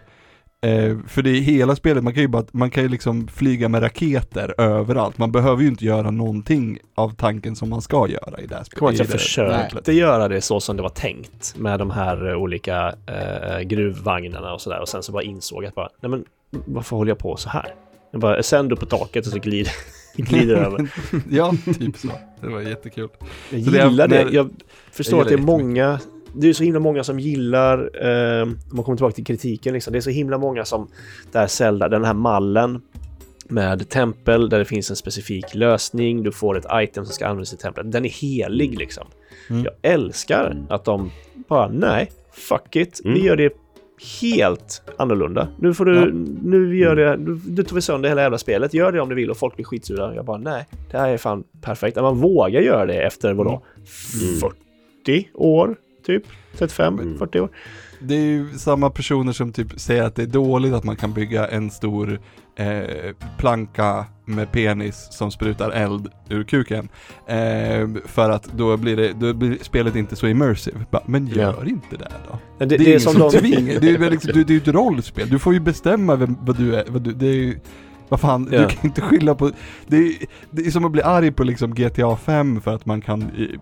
Eh, 0.61 0.97
för 1.07 1.21
det 1.21 1.29
är 1.29 1.41
hela 1.41 1.75
spelet, 1.75 2.03
man 2.03 2.13
kan 2.13 2.21
ju 2.21 2.27
bara, 2.27 2.45
man 2.51 2.69
kan 2.69 2.83
ju 2.83 2.89
liksom 2.89 3.27
flyga 3.27 3.69
med 3.69 3.83
raketer 3.83 4.61
överallt. 4.61 5.17
Man 5.17 5.31
behöver 5.31 5.61
ju 5.61 5.67
inte 5.67 5.86
göra 5.86 6.11
någonting 6.11 6.79
av 6.95 7.15
tanken 7.15 7.55
som 7.55 7.69
man 7.69 7.81
ska 7.81 8.07
göra 8.09 8.39
i 8.41 8.47
det 8.47 8.55
här 8.55 8.63
spelet. 8.63 8.79
Kommer 8.79 8.91
att 8.91 8.97
jag 8.97 9.07
i 9.07 9.11
det- 9.11 9.17
försökte 9.17 9.93
göra 9.93 10.27
det 10.27 10.41
så 10.41 10.59
som 10.59 10.77
det 10.77 10.83
var 10.83 10.89
tänkt 10.89 11.53
med 11.57 11.79
de 11.79 11.91
här 11.91 12.29
eh, 12.29 12.36
olika 12.38 12.93
eh, 13.07 13.59
gruvvagnarna 13.59 14.53
och 14.53 14.61
sådär 14.61 14.81
och 14.81 14.89
sen 14.89 15.03
så 15.03 15.11
bara 15.11 15.23
insåg 15.23 15.63
jag 15.63 15.67
att 15.69 15.75
bara, 15.75 15.89
nej 16.01 16.09
men 16.09 16.25
varför 16.65 16.95
håller 16.95 17.11
jag 17.11 17.17
på 17.19 17.38
så 17.38 17.49
här? 17.49 17.73
Jag 18.11 18.21
bara 18.21 18.43
sänd 18.43 18.71
upp 18.71 18.79
på 18.79 18.86
taket 18.86 19.25
och 19.25 19.31
så 19.31 19.39
glider, 19.39 19.73
glider 20.16 20.55
över. 20.55 20.89
Ja, 21.30 21.53
typ 21.80 21.97
så. 21.97 22.09
Det 22.41 22.47
var 22.47 22.61
jättekul. 22.61 23.09
Jag 23.49 23.63
Så 23.63 23.72
gillar 23.72 24.07
det. 24.07 24.26
när- 24.26 24.32
Jag 24.32 24.49
förstår 24.91 25.20
jag 25.20 25.22
att 25.24 25.28
det 25.30 25.34
är 25.36 25.38
många, 25.38 25.99
det 26.36 26.47
är 26.49 26.53
så 26.53 26.63
himla 26.63 26.80
många 26.80 27.03
som 27.03 27.20
gillar, 27.20 27.78
eh, 28.07 28.41
om 28.43 28.57
man 28.72 28.84
kommer 28.84 28.95
tillbaka 28.97 29.16
till 29.16 29.26
kritiken 29.26 29.74
liksom, 29.74 29.93
det 29.93 29.99
är 29.99 30.01
så 30.01 30.09
himla 30.09 30.38
många 30.38 30.66
som, 30.66 30.88
där 31.32 31.47
Zelda, 31.47 31.89
den 31.89 32.05
här 32.05 32.13
mallen 32.13 32.82
med 33.49 33.89
tempel 33.89 34.49
där 34.49 34.59
det 34.59 34.66
finns 34.66 34.89
en 34.89 34.95
specifik 34.95 35.55
lösning, 35.55 36.24
du 36.24 36.32
får 36.32 36.57
ett 36.57 36.66
item 36.74 37.05
som 37.05 37.13
ska 37.13 37.26
användas 37.28 37.53
i 37.53 37.57
templet. 37.57 37.91
Den 37.91 38.05
är 38.05 38.09
helig 38.09 38.78
liksom. 38.78 39.07
Mm. 39.49 39.63
Jag 39.63 39.74
älskar 39.93 40.66
att 40.70 40.86
de 40.86 41.11
bara, 41.47 41.68
nej, 41.68 42.11
fuck 42.34 42.76
it, 42.76 43.01
Mm. 43.05 43.13
vi 43.13 43.24
gör 43.26 43.36
det 43.36 43.53
helt 44.22 44.82
annorlunda. 44.98 45.48
Nu 45.60 45.74
får 45.74 45.86
du, 45.86 45.96
Ja. 45.96 46.06
nu 46.43 46.78
gör 46.78 46.96
det, 46.96 47.18
nu, 47.18 47.39
nu 47.48 47.64
tar 47.64 47.76
vi 47.76 47.82
sönder 47.82 48.10
hela 48.10 48.22
jävla 48.22 48.38
spelet. 48.38 48.74
Gör 48.74 48.91
det 48.91 49.02
om 49.02 49.10
du 49.10 49.16
vill 49.16 49.32
och 49.32 49.38
folk 49.38 49.56
blir 49.56 49.66
skitsura. 49.66 50.16
Jag 50.16 50.26
bara, 50.26 50.38
nej, 50.38 50.66
det 50.91 50.98
här 50.98 51.10
är 51.10 51.18
fan 51.18 51.43
perfekt. 51.62 51.98
Att 51.98 52.04
man 52.04 52.18
vågar 52.18 52.62
göra 52.62 52.86
det 52.86 53.02
efter 53.04 53.34
vadå? 53.34 53.62
Mm. 54.24 54.39
40 54.39 55.28
år, 55.34 55.76
typ? 56.06 56.24
35, 56.58 57.00
Mm. 57.00 57.18
40 57.18 57.39
år? 57.39 57.50
Det 58.02 58.16
är 58.16 58.20
ju 58.26 58.50
samma 58.58 58.89
personer 58.89 59.32
som 59.32 59.52
typ 59.54 59.80
säger 59.80 60.04
att 60.04 60.16
det 60.16 60.22
är 60.22 60.28
dåligt 60.28 60.74
att 60.74 60.84
man 60.84 60.96
kan 60.96 61.14
bygga 61.14 61.48
en 61.48 61.70
stor 61.72 62.20
eh, 62.56 63.16
planka 63.38 64.06
med 64.26 64.51
penis 64.51 65.08
som 65.12 65.32
sprutar 65.32 65.72
eld 65.72 66.08
ur 66.30 66.43
kuken. 66.43 66.89
Eh, 67.28 67.88
för 68.06 68.30
att 68.30 68.43
då 68.43 68.78
blir, 68.78 68.97
det, 68.97 69.14
då 69.14 69.34
blir 69.34 69.58
spelet 69.62 69.95
inte 69.95 70.16
så 70.16 70.28
immersive. 70.28 70.78
Men 71.06 71.28
gör 71.28 71.56
Ja. 71.64 71.66
inte 71.70 71.97
det 71.97 72.12
då. 72.32 72.39
Det, 72.58 72.66
Det, 72.66 72.78
det, 72.78 72.91
är 72.91 72.95
är 72.95 72.99
som 72.99 73.20
de... 73.20 73.32
tvingar, 73.32 73.80
det 73.80 73.89
är 73.89 73.97
väl 73.97 74.12
liksom, 74.12 74.43
ju 74.47 74.58
ett 74.58 74.68
rollspel. 74.68 75.30
Du 75.30 75.39
får 75.39 75.53
ju 75.53 75.60
bestämma 75.60 76.16
vem, 76.16 76.38
vad 76.41 76.58
du 76.58 76.76
är, 76.76 76.84
vad 76.88 77.01
du, 77.01 77.14
det 77.14 77.28
är 77.28 77.34
ju, 77.34 77.60
vad 78.10 78.20
fan, 78.20 78.49
Ja. 78.51 78.60
du 78.60 78.68
kan 78.68 78.86
inte 78.86 79.01
skylla 79.01 79.36
på, 79.36 79.51
det 79.88 79.97
är, 79.97 80.14
det 80.51 80.66
är 80.68 80.72
som 80.72 80.86
att 80.86 80.91
bli 80.91 81.01
arg 81.01 81.32
på 81.32 81.43
liksom 81.43 81.74
GTA 81.74 82.16
5 82.18 82.62
för 82.62 82.76
att 82.76 82.86
man 82.86 83.01
kan 83.01 83.22
i, 83.22 83.60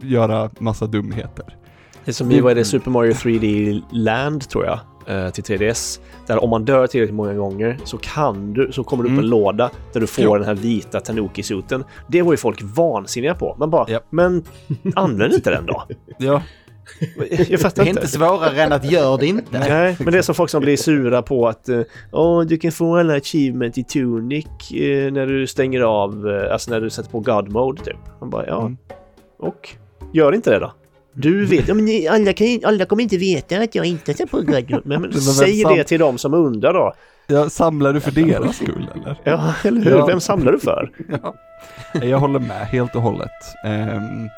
göra 0.00 0.50
massa 0.58 0.86
dumheter. 0.86 1.56
Det 2.04 2.10
är 2.10 2.12
som 2.12 2.30
i, 2.30 2.40
vad 2.40 2.52
är 2.52 2.56
det, 2.56 2.64
Super 2.64 2.90
Mario 2.90 3.12
3D 3.12 3.82
Land 3.92 4.48
tror 4.48 4.64
jag, 4.64 4.74
eh, 4.74 4.80
till 5.30 5.44
3DS. 5.44 6.00
Där 6.26 6.44
om 6.44 6.50
man 6.50 6.64
dör 6.64 6.86
tillräckligt 6.86 7.14
många 7.16 7.34
gånger 7.34 7.78
så 7.84 7.98
kan 7.98 8.52
du, 8.52 8.72
så 8.72 8.84
kommer 8.84 9.02
det 9.04 9.06
upp 9.08 9.12
Mm. 9.12 9.24
en 9.24 9.30
låda 9.30 9.70
där 9.92 10.00
du 10.00 10.06
får 10.06 10.24
Ja. 10.24 10.34
den 10.38 10.44
här 10.46 10.54
vita 10.54 11.00
Tanuki-suten. 11.00 11.84
Det 12.08 12.22
var 12.22 12.32
ju 12.32 12.36
folk 12.36 12.62
vansinniga 12.62 13.34
på. 13.34 13.56
Man 13.58 13.70
bara, 13.70 13.90
Japp. 13.90 14.06
men 14.10 14.44
använd 14.94 15.32
inte 15.34 15.50
den 15.50 15.66
då. 15.66 15.82
Ja, 16.18 16.42
Jag 17.16 17.48
Det 17.48 17.58
fattar 17.58 17.82
är 17.82 17.86
inte. 17.88 18.00
inte 18.00 18.12
svårare 18.12 18.62
än 18.62 18.72
att 18.72 18.90
gör 18.90 19.18
det 19.18 19.26
inte. 19.26 19.58
Nej, 19.58 19.96
men 20.00 20.12
det 20.12 20.18
är 20.18 20.22
som 20.22 20.34
folk 20.34 20.50
som 20.50 20.62
blir 20.62 20.76
sura 20.76 21.22
på 21.22 21.48
att 21.48 21.68
eh, 21.68 21.80
Åh, 22.12 22.42
du 22.42 22.56
kan 22.58 22.72
få 22.72 22.96
alla 22.96 23.14
achievement 23.16 23.78
i 23.78 23.84
Tunic 23.84 24.46
eh, 24.74 25.12
när 25.12 25.26
du 25.26 25.46
stänger 25.46 25.80
av, 25.80 26.28
eh, 26.28 26.52
alltså 26.52 26.70
när 26.70 26.80
du 26.80 26.90
sätter 26.90 27.10
på 27.10 27.20
God 27.20 27.48
Mode 27.52 27.82
typ. 27.84 27.96
Man 28.20 28.30
bara, 28.30 28.46
ja, 28.46 28.60
Mm. 28.60 28.76
och? 29.38 29.68
Gör 30.12 30.34
inte 30.34 30.50
det 30.50 30.58
då. 30.58 30.72
Du 31.14 31.46
vet, 31.46 31.68
ja, 31.68 31.74
men 31.74 31.88
alla, 32.10 32.32
kan, 32.32 32.46
alla 32.64 32.84
kommer 32.84 33.02
inte 33.02 33.16
veta 33.16 33.56
att 33.58 33.74
jag 33.74 33.86
inte 33.86 34.14
sätter 34.14 34.26
på 34.26 34.36
Mode. 34.36 34.80
Men, 34.84 35.02
men 35.02 35.12
säg 35.12 35.60
sam- 35.62 35.76
det 35.76 35.84
till 35.84 36.00
dem 36.00 36.18
som 36.18 36.34
undrar 36.34 36.72
då. 36.72 36.92
ja 37.26 37.50
samlar 37.50 37.92
du 37.92 38.00
för 38.00 38.10
deras 38.10 38.56
skull 38.56 38.90
eller? 38.94 39.16
Ja, 39.24 39.54
eller 39.64 39.80
hur? 39.82 39.90
Ja. 39.90 40.06
Vem 40.06 40.20
samlar 40.20 40.52
du 40.52 40.58
för? 40.60 40.90
Ja, 41.92 42.04
jag 42.04 42.18
håller 42.18 42.38
med 42.38 42.66
helt 42.66 42.96
och 42.96 43.02
hållet. 43.02 43.30
Ehm, 43.64 44.28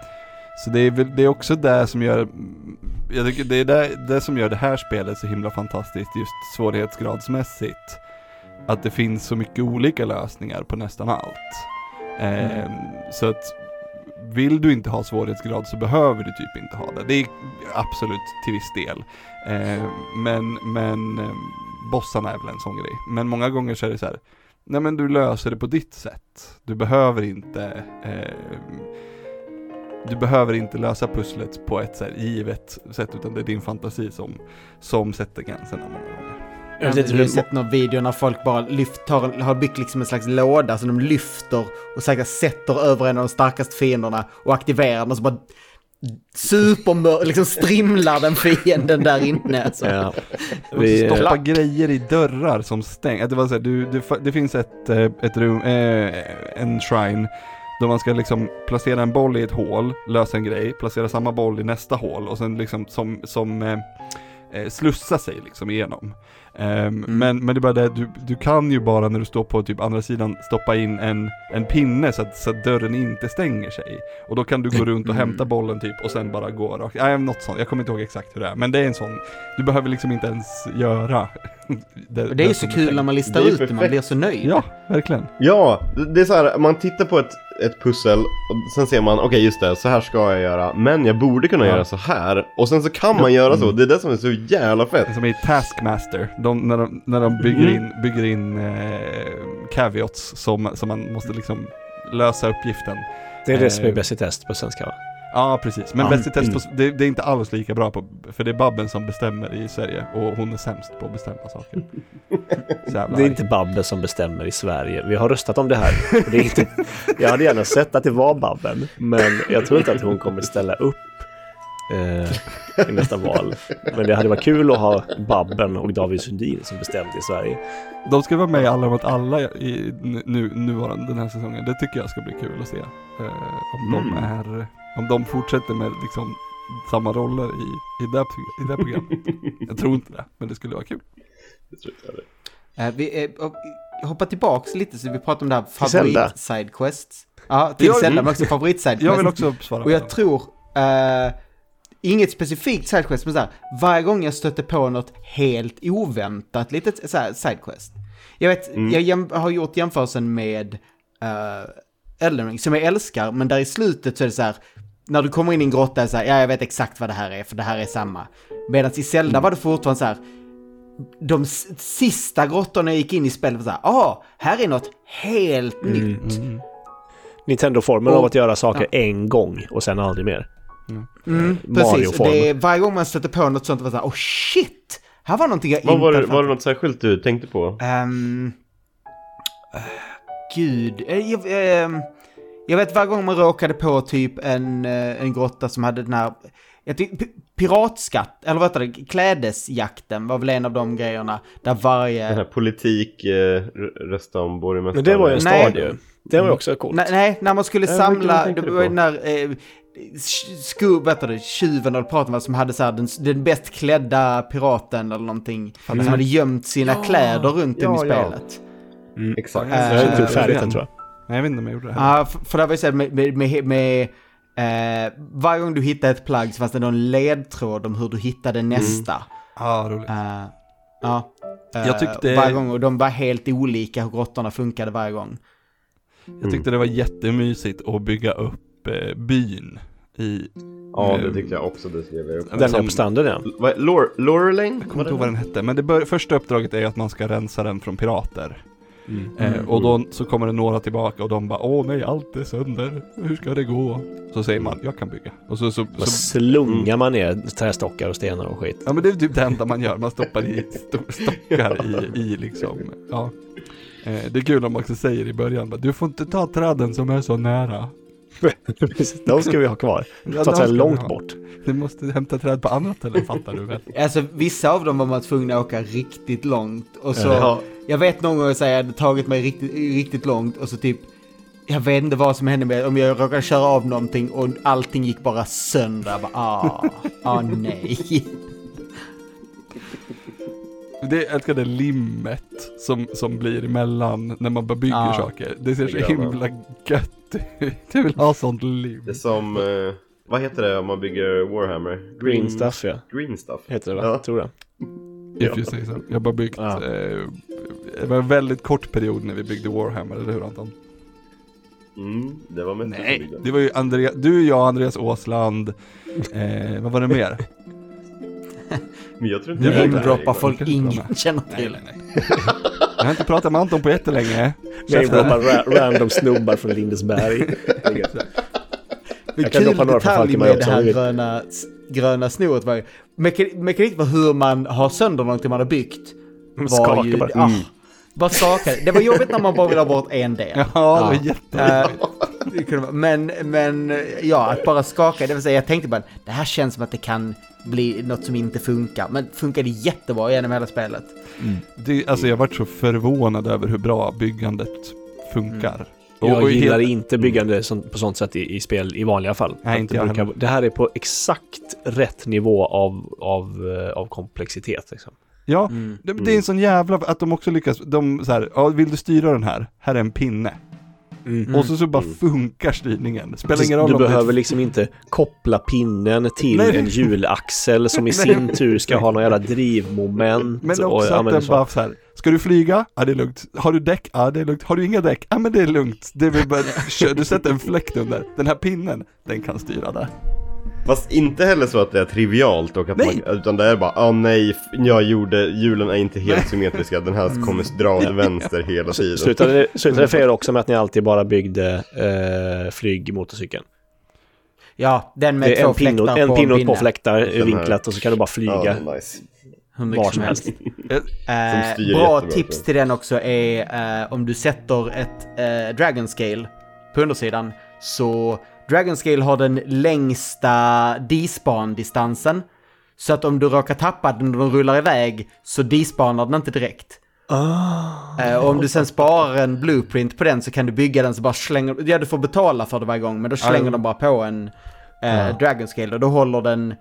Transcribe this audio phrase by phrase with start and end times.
[0.65, 2.29] så det är, det är också det som gör,
[3.13, 6.57] jag tycker det är det, det som gör det här spelet så himla fantastiskt just
[6.57, 7.99] svårighetsgradsmässigt.
[8.67, 11.33] Att det finns så mycket olika lösningar på nästan allt.
[12.21, 12.71] Ehm,
[13.13, 13.43] Så att
[14.35, 17.05] vill du inte ha svårighetsgrad så behöver du typ inte ha det.
[17.09, 17.27] Det är
[17.75, 19.05] absolut till viss del.
[19.47, 19.85] Eh,
[20.17, 21.37] men, men ehm,
[21.93, 22.93] bossarna är väl en sån grej.
[23.11, 24.19] Men många gånger så är det så här,
[24.65, 26.61] Nej men du löser det på ditt sätt.
[26.65, 28.35] Du behöver inte eh,
[30.09, 33.61] Du behöver inte lösa pusslet på ett så här givet sätt utan det är din
[33.61, 34.35] fantasi som,
[34.81, 36.26] som sätter gränserna många gånger.
[36.81, 40.01] Jag vet inte har hur sett någon video när folk bara lyfter, har byggt liksom
[40.01, 41.65] en slags låda som de lyfter
[41.97, 45.37] och säkert sätter över en av de starkaste fienderna och aktiverar den och så bara
[46.35, 49.65] supermör, liksom strimlar den fienden där inne.
[49.65, 49.87] Alltså.
[49.87, 50.13] Ja.
[50.73, 51.41] Och Vi, stoppa Klack.
[51.41, 53.29] grejer i dörrar som stängs.
[53.29, 56.15] Det, var så här, du, det, det finns ett, eh, ett rum, eh,
[56.63, 57.29] en shrine
[57.81, 61.33] då man ska liksom placera en boll i ett hål, lösa en grej, placera samma
[61.33, 63.79] boll i nästa hål och sen liksom som, som eh,
[64.53, 66.15] eh, slussa sig liksom igenom.
[66.59, 69.45] Ehm, men, men det är bara det, du, du kan ju bara när du står
[69.45, 73.29] på typ andra sidan stoppa in en, en pinne så att, så att dörren inte
[73.29, 73.99] stänger sig.
[74.29, 75.29] Och då kan du gå runt och Mm.
[75.29, 76.95] hämta bollen typ och sen bara gå rakt.
[76.95, 77.59] Nej, något sånt.
[77.59, 78.55] Jag kommer inte ihåg exakt hur det är.
[78.57, 79.19] Men det är en sån,
[79.57, 80.47] du behöver liksom inte ens
[80.77, 81.29] göra
[82.09, 82.35] det.
[82.35, 84.47] Det är ju så kul när man listar ut det, man blir så nöjd.
[84.47, 85.27] Ja, verkligen.
[85.41, 85.81] Ja,
[86.15, 87.31] det- är så här, man tittar på ett,
[87.65, 91.05] ett pussel och sen ser man, okej just det, så här ska jag göra, men
[91.07, 91.73] jag borde kunna Ja.
[91.73, 92.45] göra så här.
[92.59, 95.15] Och sen så kan man göra så, det är det som är så jävla fett.
[95.15, 97.75] Som i Taskmaster, de, när de, när de bygger Mm.
[97.75, 99.01] in, bygger in eh,
[99.73, 101.67] caveats som, som man måste liksom
[102.13, 102.97] lösa uppgiften.
[103.47, 104.93] det är det som är eh, bäst i test på svenska va?
[105.35, 105.95] Ja, precis.
[105.95, 106.11] Men Ja.
[106.11, 108.55] Bäst i test, på, det, det är inte alls lika bra på, för det är
[108.55, 111.83] Babben som bestämmer i Sverige och hon är sämst på att bestämma saker.
[112.87, 113.27] Det är arg.
[113.27, 115.05] inte Babben som bestämmer i Sverige.
[115.09, 115.93] Vi har röstat om det här.
[116.31, 116.67] Det inte,
[117.19, 119.21] jag hade gärna sett att det var Babben, men
[119.51, 120.95] jag tror inte att hon kommer ställa upp
[121.93, 123.55] eh, i nästa val.
[123.97, 127.59] Men det hade varit kul att ha Babben och David Sundin som bestämde i Sverige.
[128.11, 129.95] De ska vara med i Alla mot alla i
[130.27, 131.65] nu, nuvarande den här säsongen.
[131.65, 132.77] Det tycker jag ska bli kul att se.
[132.77, 133.27] Eh,
[133.75, 134.25] om, de Mm.
[134.25, 134.67] är,
[134.99, 136.35] om de fortsätter med liksom
[136.91, 137.67] samma roller i,
[138.05, 138.21] i, det,
[138.65, 139.19] i det programmet.
[139.69, 141.01] jag tror inte det, men det skulle vara kul.
[141.71, 142.83] Det tror jag det.
[142.83, 143.55] Eh, vi eh, och,
[144.03, 146.21] jag hoppar tillbaks lite så vi pratar om det här Zelda.
[146.21, 147.27] favorit sidequests.
[147.49, 149.05] Ja, till Jag- Zelda men också favorit sidequest.
[149.07, 150.09] Jag vill också svara Och på jag den.
[150.09, 150.43] tror,
[150.77, 151.33] eh,
[152.03, 153.49] inget specifikt sidequest, men så här,
[153.81, 157.93] varje gång jag stöter på något helt oväntat litet så här, sidequest.
[158.39, 159.05] Jag vet, Mm.
[159.07, 160.75] jag har gjort jämförelsen med
[161.25, 161.71] uh,
[162.27, 164.55] Elden Ring, som jag älskar, men där i slutet så är det så här,
[165.09, 167.01] när du kommer in i en grotta är det så här, ja jag vet exakt
[167.01, 168.27] vad det här är, för det här är samma.
[168.71, 170.17] Medan i Zelda var det fortfarande så här,
[171.21, 171.45] de
[171.77, 174.91] sista grottorna jag gick in i spelet var så här, ah, här är något
[175.23, 175.93] helt Mm.
[176.13, 176.41] nytt.
[177.47, 180.49] Nintendo-formen Och- av att göra saker en gång och sen aldrig mer.
[180.89, 182.31] Mm, precis, Mario-form.
[182.31, 185.01] det är, varje gång man stöter på något sånt var det så här, oh shit!
[185.23, 187.79] Här var någonting jag Vad inte var, det, var det något särskilt du tänkte på?
[187.83, 188.53] Ehm,
[189.75, 189.81] eh,
[190.57, 192.01] gud, eh, jag, ehm,
[192.67, 196.13] jag vet varje gång man råkade på typ en, eh, en grotta som hade den
[196.13, 196.33] här,
[196.85, 201.41] jag tyck, pi- piratskatt, eller vad heter det, klädesjakten var väl en av de grejerna
[201.63, 202.29] där varje...
[202.29, 203.63] Den här politik, eh,
[204.11, 204.95] rösta om borgmästare.
[204.95, 205.95] Men det var ju en stad ju.
[206.25, 206.97] Det var ju också coolt.
[206.97, 209.51] Nej, nej, när man skulle samla, det var den där eh,
[210.63, 215.13] sku, vad det, tjuven eller piraten som hade så här, den, den bäst klädda piraten
[215.13, 215.75] eller någonting.
[215.87, 218.25] Som hade gömt sina kläder runt om i ja, ja.
[218.25, 218.61] spelet.
[219.39, 219.73] Exakt.
[219.73, 221.05] Eh, Jag har inte gjort färdigt den tror jag.
[221.29, 221.95] Nej, jag vet inte om jag gjorde det.
[221.99, 224.03] Ja, för, för det var ju så här med, med, med, med
[224.57, 228.19] eh, varje gång du hittade ett plagg så fanns det någon ledtråd om hur du
[228.19, 229.23] hittade nästa.
[229.59, 230.11] Ja, roligt.
[230.11, 230.45] Eh,
[231.03, 231.33] ja.
[231.75, 235.39] Eh, Jag tyckte- Varje gång, och de var helt olika hur grottorna funkade varje gång.
[236.43, 239.79] Jag tyckte det var jättemysigt att bygga upp eh, byn
[240.19, 240.49] i...
[240.93, 241.89] Ja, det tyckte jag också.
[241.89, 242.51] Det skrev jag upp.
[242.51, 243.41] Den är som- på stranden ja.
[243.59, 244.69] Vad är- Lore, Lorelane?
[244.81, 247.11] Jag kommer inte ihåg vad den hette, men det bör, första uppdraget är att man
[247.11, 248.63] ska rensa den från pirater.
[249.39, 252.45] Eh, och då så kommer det några tillbaka och de bara Åh nej, allt är
[252.45, 253.03] sönder.
[253.17, 254.01] Hur ska det gå?
[254.35, 255.31] Så säger man, jag kan bygga.
[255.49, 258.83] Och så, så, så slungar man ner trästockar och stenar och skit.
[258.87, 261.81] Ja men det är typ det enda man gör, man stoppar i sto- stockar
[262.17, 262.79] i, i liksom,
[263.11, 263.31] ja.
[264.05, 266.95] Eh, det är kul om man också säger i början, du får inte ta träden
[266.95, 267.89] som är så nära.
[269.27, 270.05] De ska vi ha kvar.
[270.25, 271.09] Ja, Så att säga långt ha.
[271.09, 271.35] bort.
[271.65, 273.81] Du måste hämta träd på annat eller fattar du väl?
[273.99, 276.97] Alltså vissa av dem var man tvungen att åka riktigt långt.
[277.03, 277.61] Och så, Ja.
[277.87, 281.01] jag vet någon gång att jag hade tagit mig riktigt, riktigt långt och så typ,
[281.67, 285.05] jag vet inte vad som hände med om jag råkade köra av någonting och allting
[285.05, 286.11] gick bara sönder.
[286.11, 286.85] Jag bara, ah,
[287.23, 287.99] ah nej.
[291.11, 292.43] Det, jag älskar det limmet
[292.79, 295.15] som, som blir emellan när man bara bygger Ja.
[295.17, 295.55] saker.
[295.61, 296.49] Det ser så Det himla
[296.87, 297.11] gött
[297.61, 297.73] ut.
[297.93, 299.03] Jag vill ha sånt lim.
[299.05, 299.95] Det är som, eh,
[300.29, 302.01] vad heter det om man bygger Warhammer?
[302.21, 302.99] Green stuff ja.
[303.13, 303.61] Green stuff.
[303.67, 304.07] Heter det va?
[304.07, 304.19] Ja.
[304.19, 304.49] Tror jag.
[305.43, 305.93] If you say so.
[306.09, 306.85] Jag har bara byggt, Ja.
[306.85, 307.19] eh,
[308.01, 310.71] det var en väldigt kort period när vi byggde Warhammer, eller hur Anton?
[311.97, 315.69] Mm, det var med Nej, det var ju Andrea, du, jag, Andreas Åsland,
[316.33, 317.37] eh, vad var det mer?
[319.19, 321.73] Men jag tror inte Det det där Namedroppar folk ingen känner Nej, till.
[321.73, 321.81] nej,
[322.15, 322.25] nej.
[322.99, 324.53] Jag har inte pratat med Anton på jättelänge.
[324.89, 327.39] Namedroppar ra random snubbar från Lindesberg.
[327.85, 327.97] Men
[329.43, 331.43] Jag kan kul detalj med det här gröna,
[331.91, 332.83] gröna snoret var ju,
[333.19, 336.13] meka- mekanik var hur man har sönder någonting man har byggt.
[336.57, 337.61] Var Skaka ju, ah, Mm.
[338.17, 338.71] Bara skaka.
[338.85, 340.65] Det var jobbigt när man bara ville ha bort en del.
[340.75, 341.89] Ja, det var jätte...
[342.69, 346.31] Eh, vara- men, men ja, att bara skaka, det vill säga jag tänkte bara, det
[346.31, 349.09] här känns som att det kan bli något som inte funkar.
[349.11, 351.05] Men funkade jättebra genom hela spelet.
[351.77, 354.69] Det, alltså jag varit så förvånad över hur bra byggandet
[355.33, 355.87] funkar.
[356.21, 357.63] Och- Jag och gillar helt- inte byggande
[357.93, 359.57] på sånt sätt i, i spel i vanliga fall.
[359.63, 364.07] Nej, inte det, brukar, det här är på exakt rätt nivå av, av, eh, av
[364.07, 364.91] komplexitet.
[364.91, 365.13] Liksom.
[365.49, 365.71] Ja,
[366.03, 368.91] det, det är en sån jävla, att de också lyckas, de så här, ja, vill
[368.91, 369.67] du styra den här?
[369.79, 370.53] Här är en pinne.
[371.55, 373.31] Och så, så bara funkar styrningen.
[373.31, 376.77] Det spelar ingen roll du om det är- behöver liksom inte koppla pinnen till Nej.
[376.77, 380.63] en hjulaxel som i sin tur ska ha någon jävla drivmoment.
[380.63, 381.53] Men och, också ja, att men den så.
[381.53, 382.85] bara så här, ska du flyga?
[382.95, 383.45] Ja det är lugnt.
[383.57, 384.11] Har du däck?
[384.13, 384.63] Ja det är lugnt.
[384.63, 385.27] Har du inga däck?
[385.29, 386.11] Ja men det är lugnt.
[386.15, 386.63] Det vill bara,
[387.15, 388.23] du sätter en fläkt under.
[388.37, 390.09] Den här pinnen, den kan styra där.
[390.87, 393.23] Fast inte heller så att det är trivialt och att Nej.
[393.27, 397.15] man, utan det är bara, ah nej, jag gjorde, hjulen är inte helt symmetriska, den
[397.15, 399.19] här kommer dra åt vänster hela tiden.
[399.19, 401.75] Slutade, det- slutade det för er också med att ni alltid bara byggde
[402.65, 403.65] eh, flygmotorcykeln?
[404.77, 406.67] Ja, den med Det är två en pinne, fläktar en på pinne och pinne.
[406.75, 409.19] två fläktar vinklat och så kan du bara flyga Ja, nice.
[409.79, 410.47] Var som helst.
[410.49, 410.53] Eh,
[411.75, 413.61] styr bra jättebra tips till den också är
[414.03, 415.39] eh, om du sätter ett
[415.71, 416.49] eh, Dragon Scale
[416.95, 422.43] på undersidan så Dragon Scale har den längsta despawn-distansen.
[422.97, 426.51] Så att om du råkar tappa den och den rullar iväg så despanar den inte
[426.51, 427.01] direkt.
[428.21, 431.15] Eh, och om du sen sparar en blueprint på den så kan du bygga den
[431.15, 433.83] så bara slänger Ja, du får betala för det varje gång men då slänger de
[433.83, 434.51] bara på en
[435.03, 436.75] eh, Dragon Scale och då håller den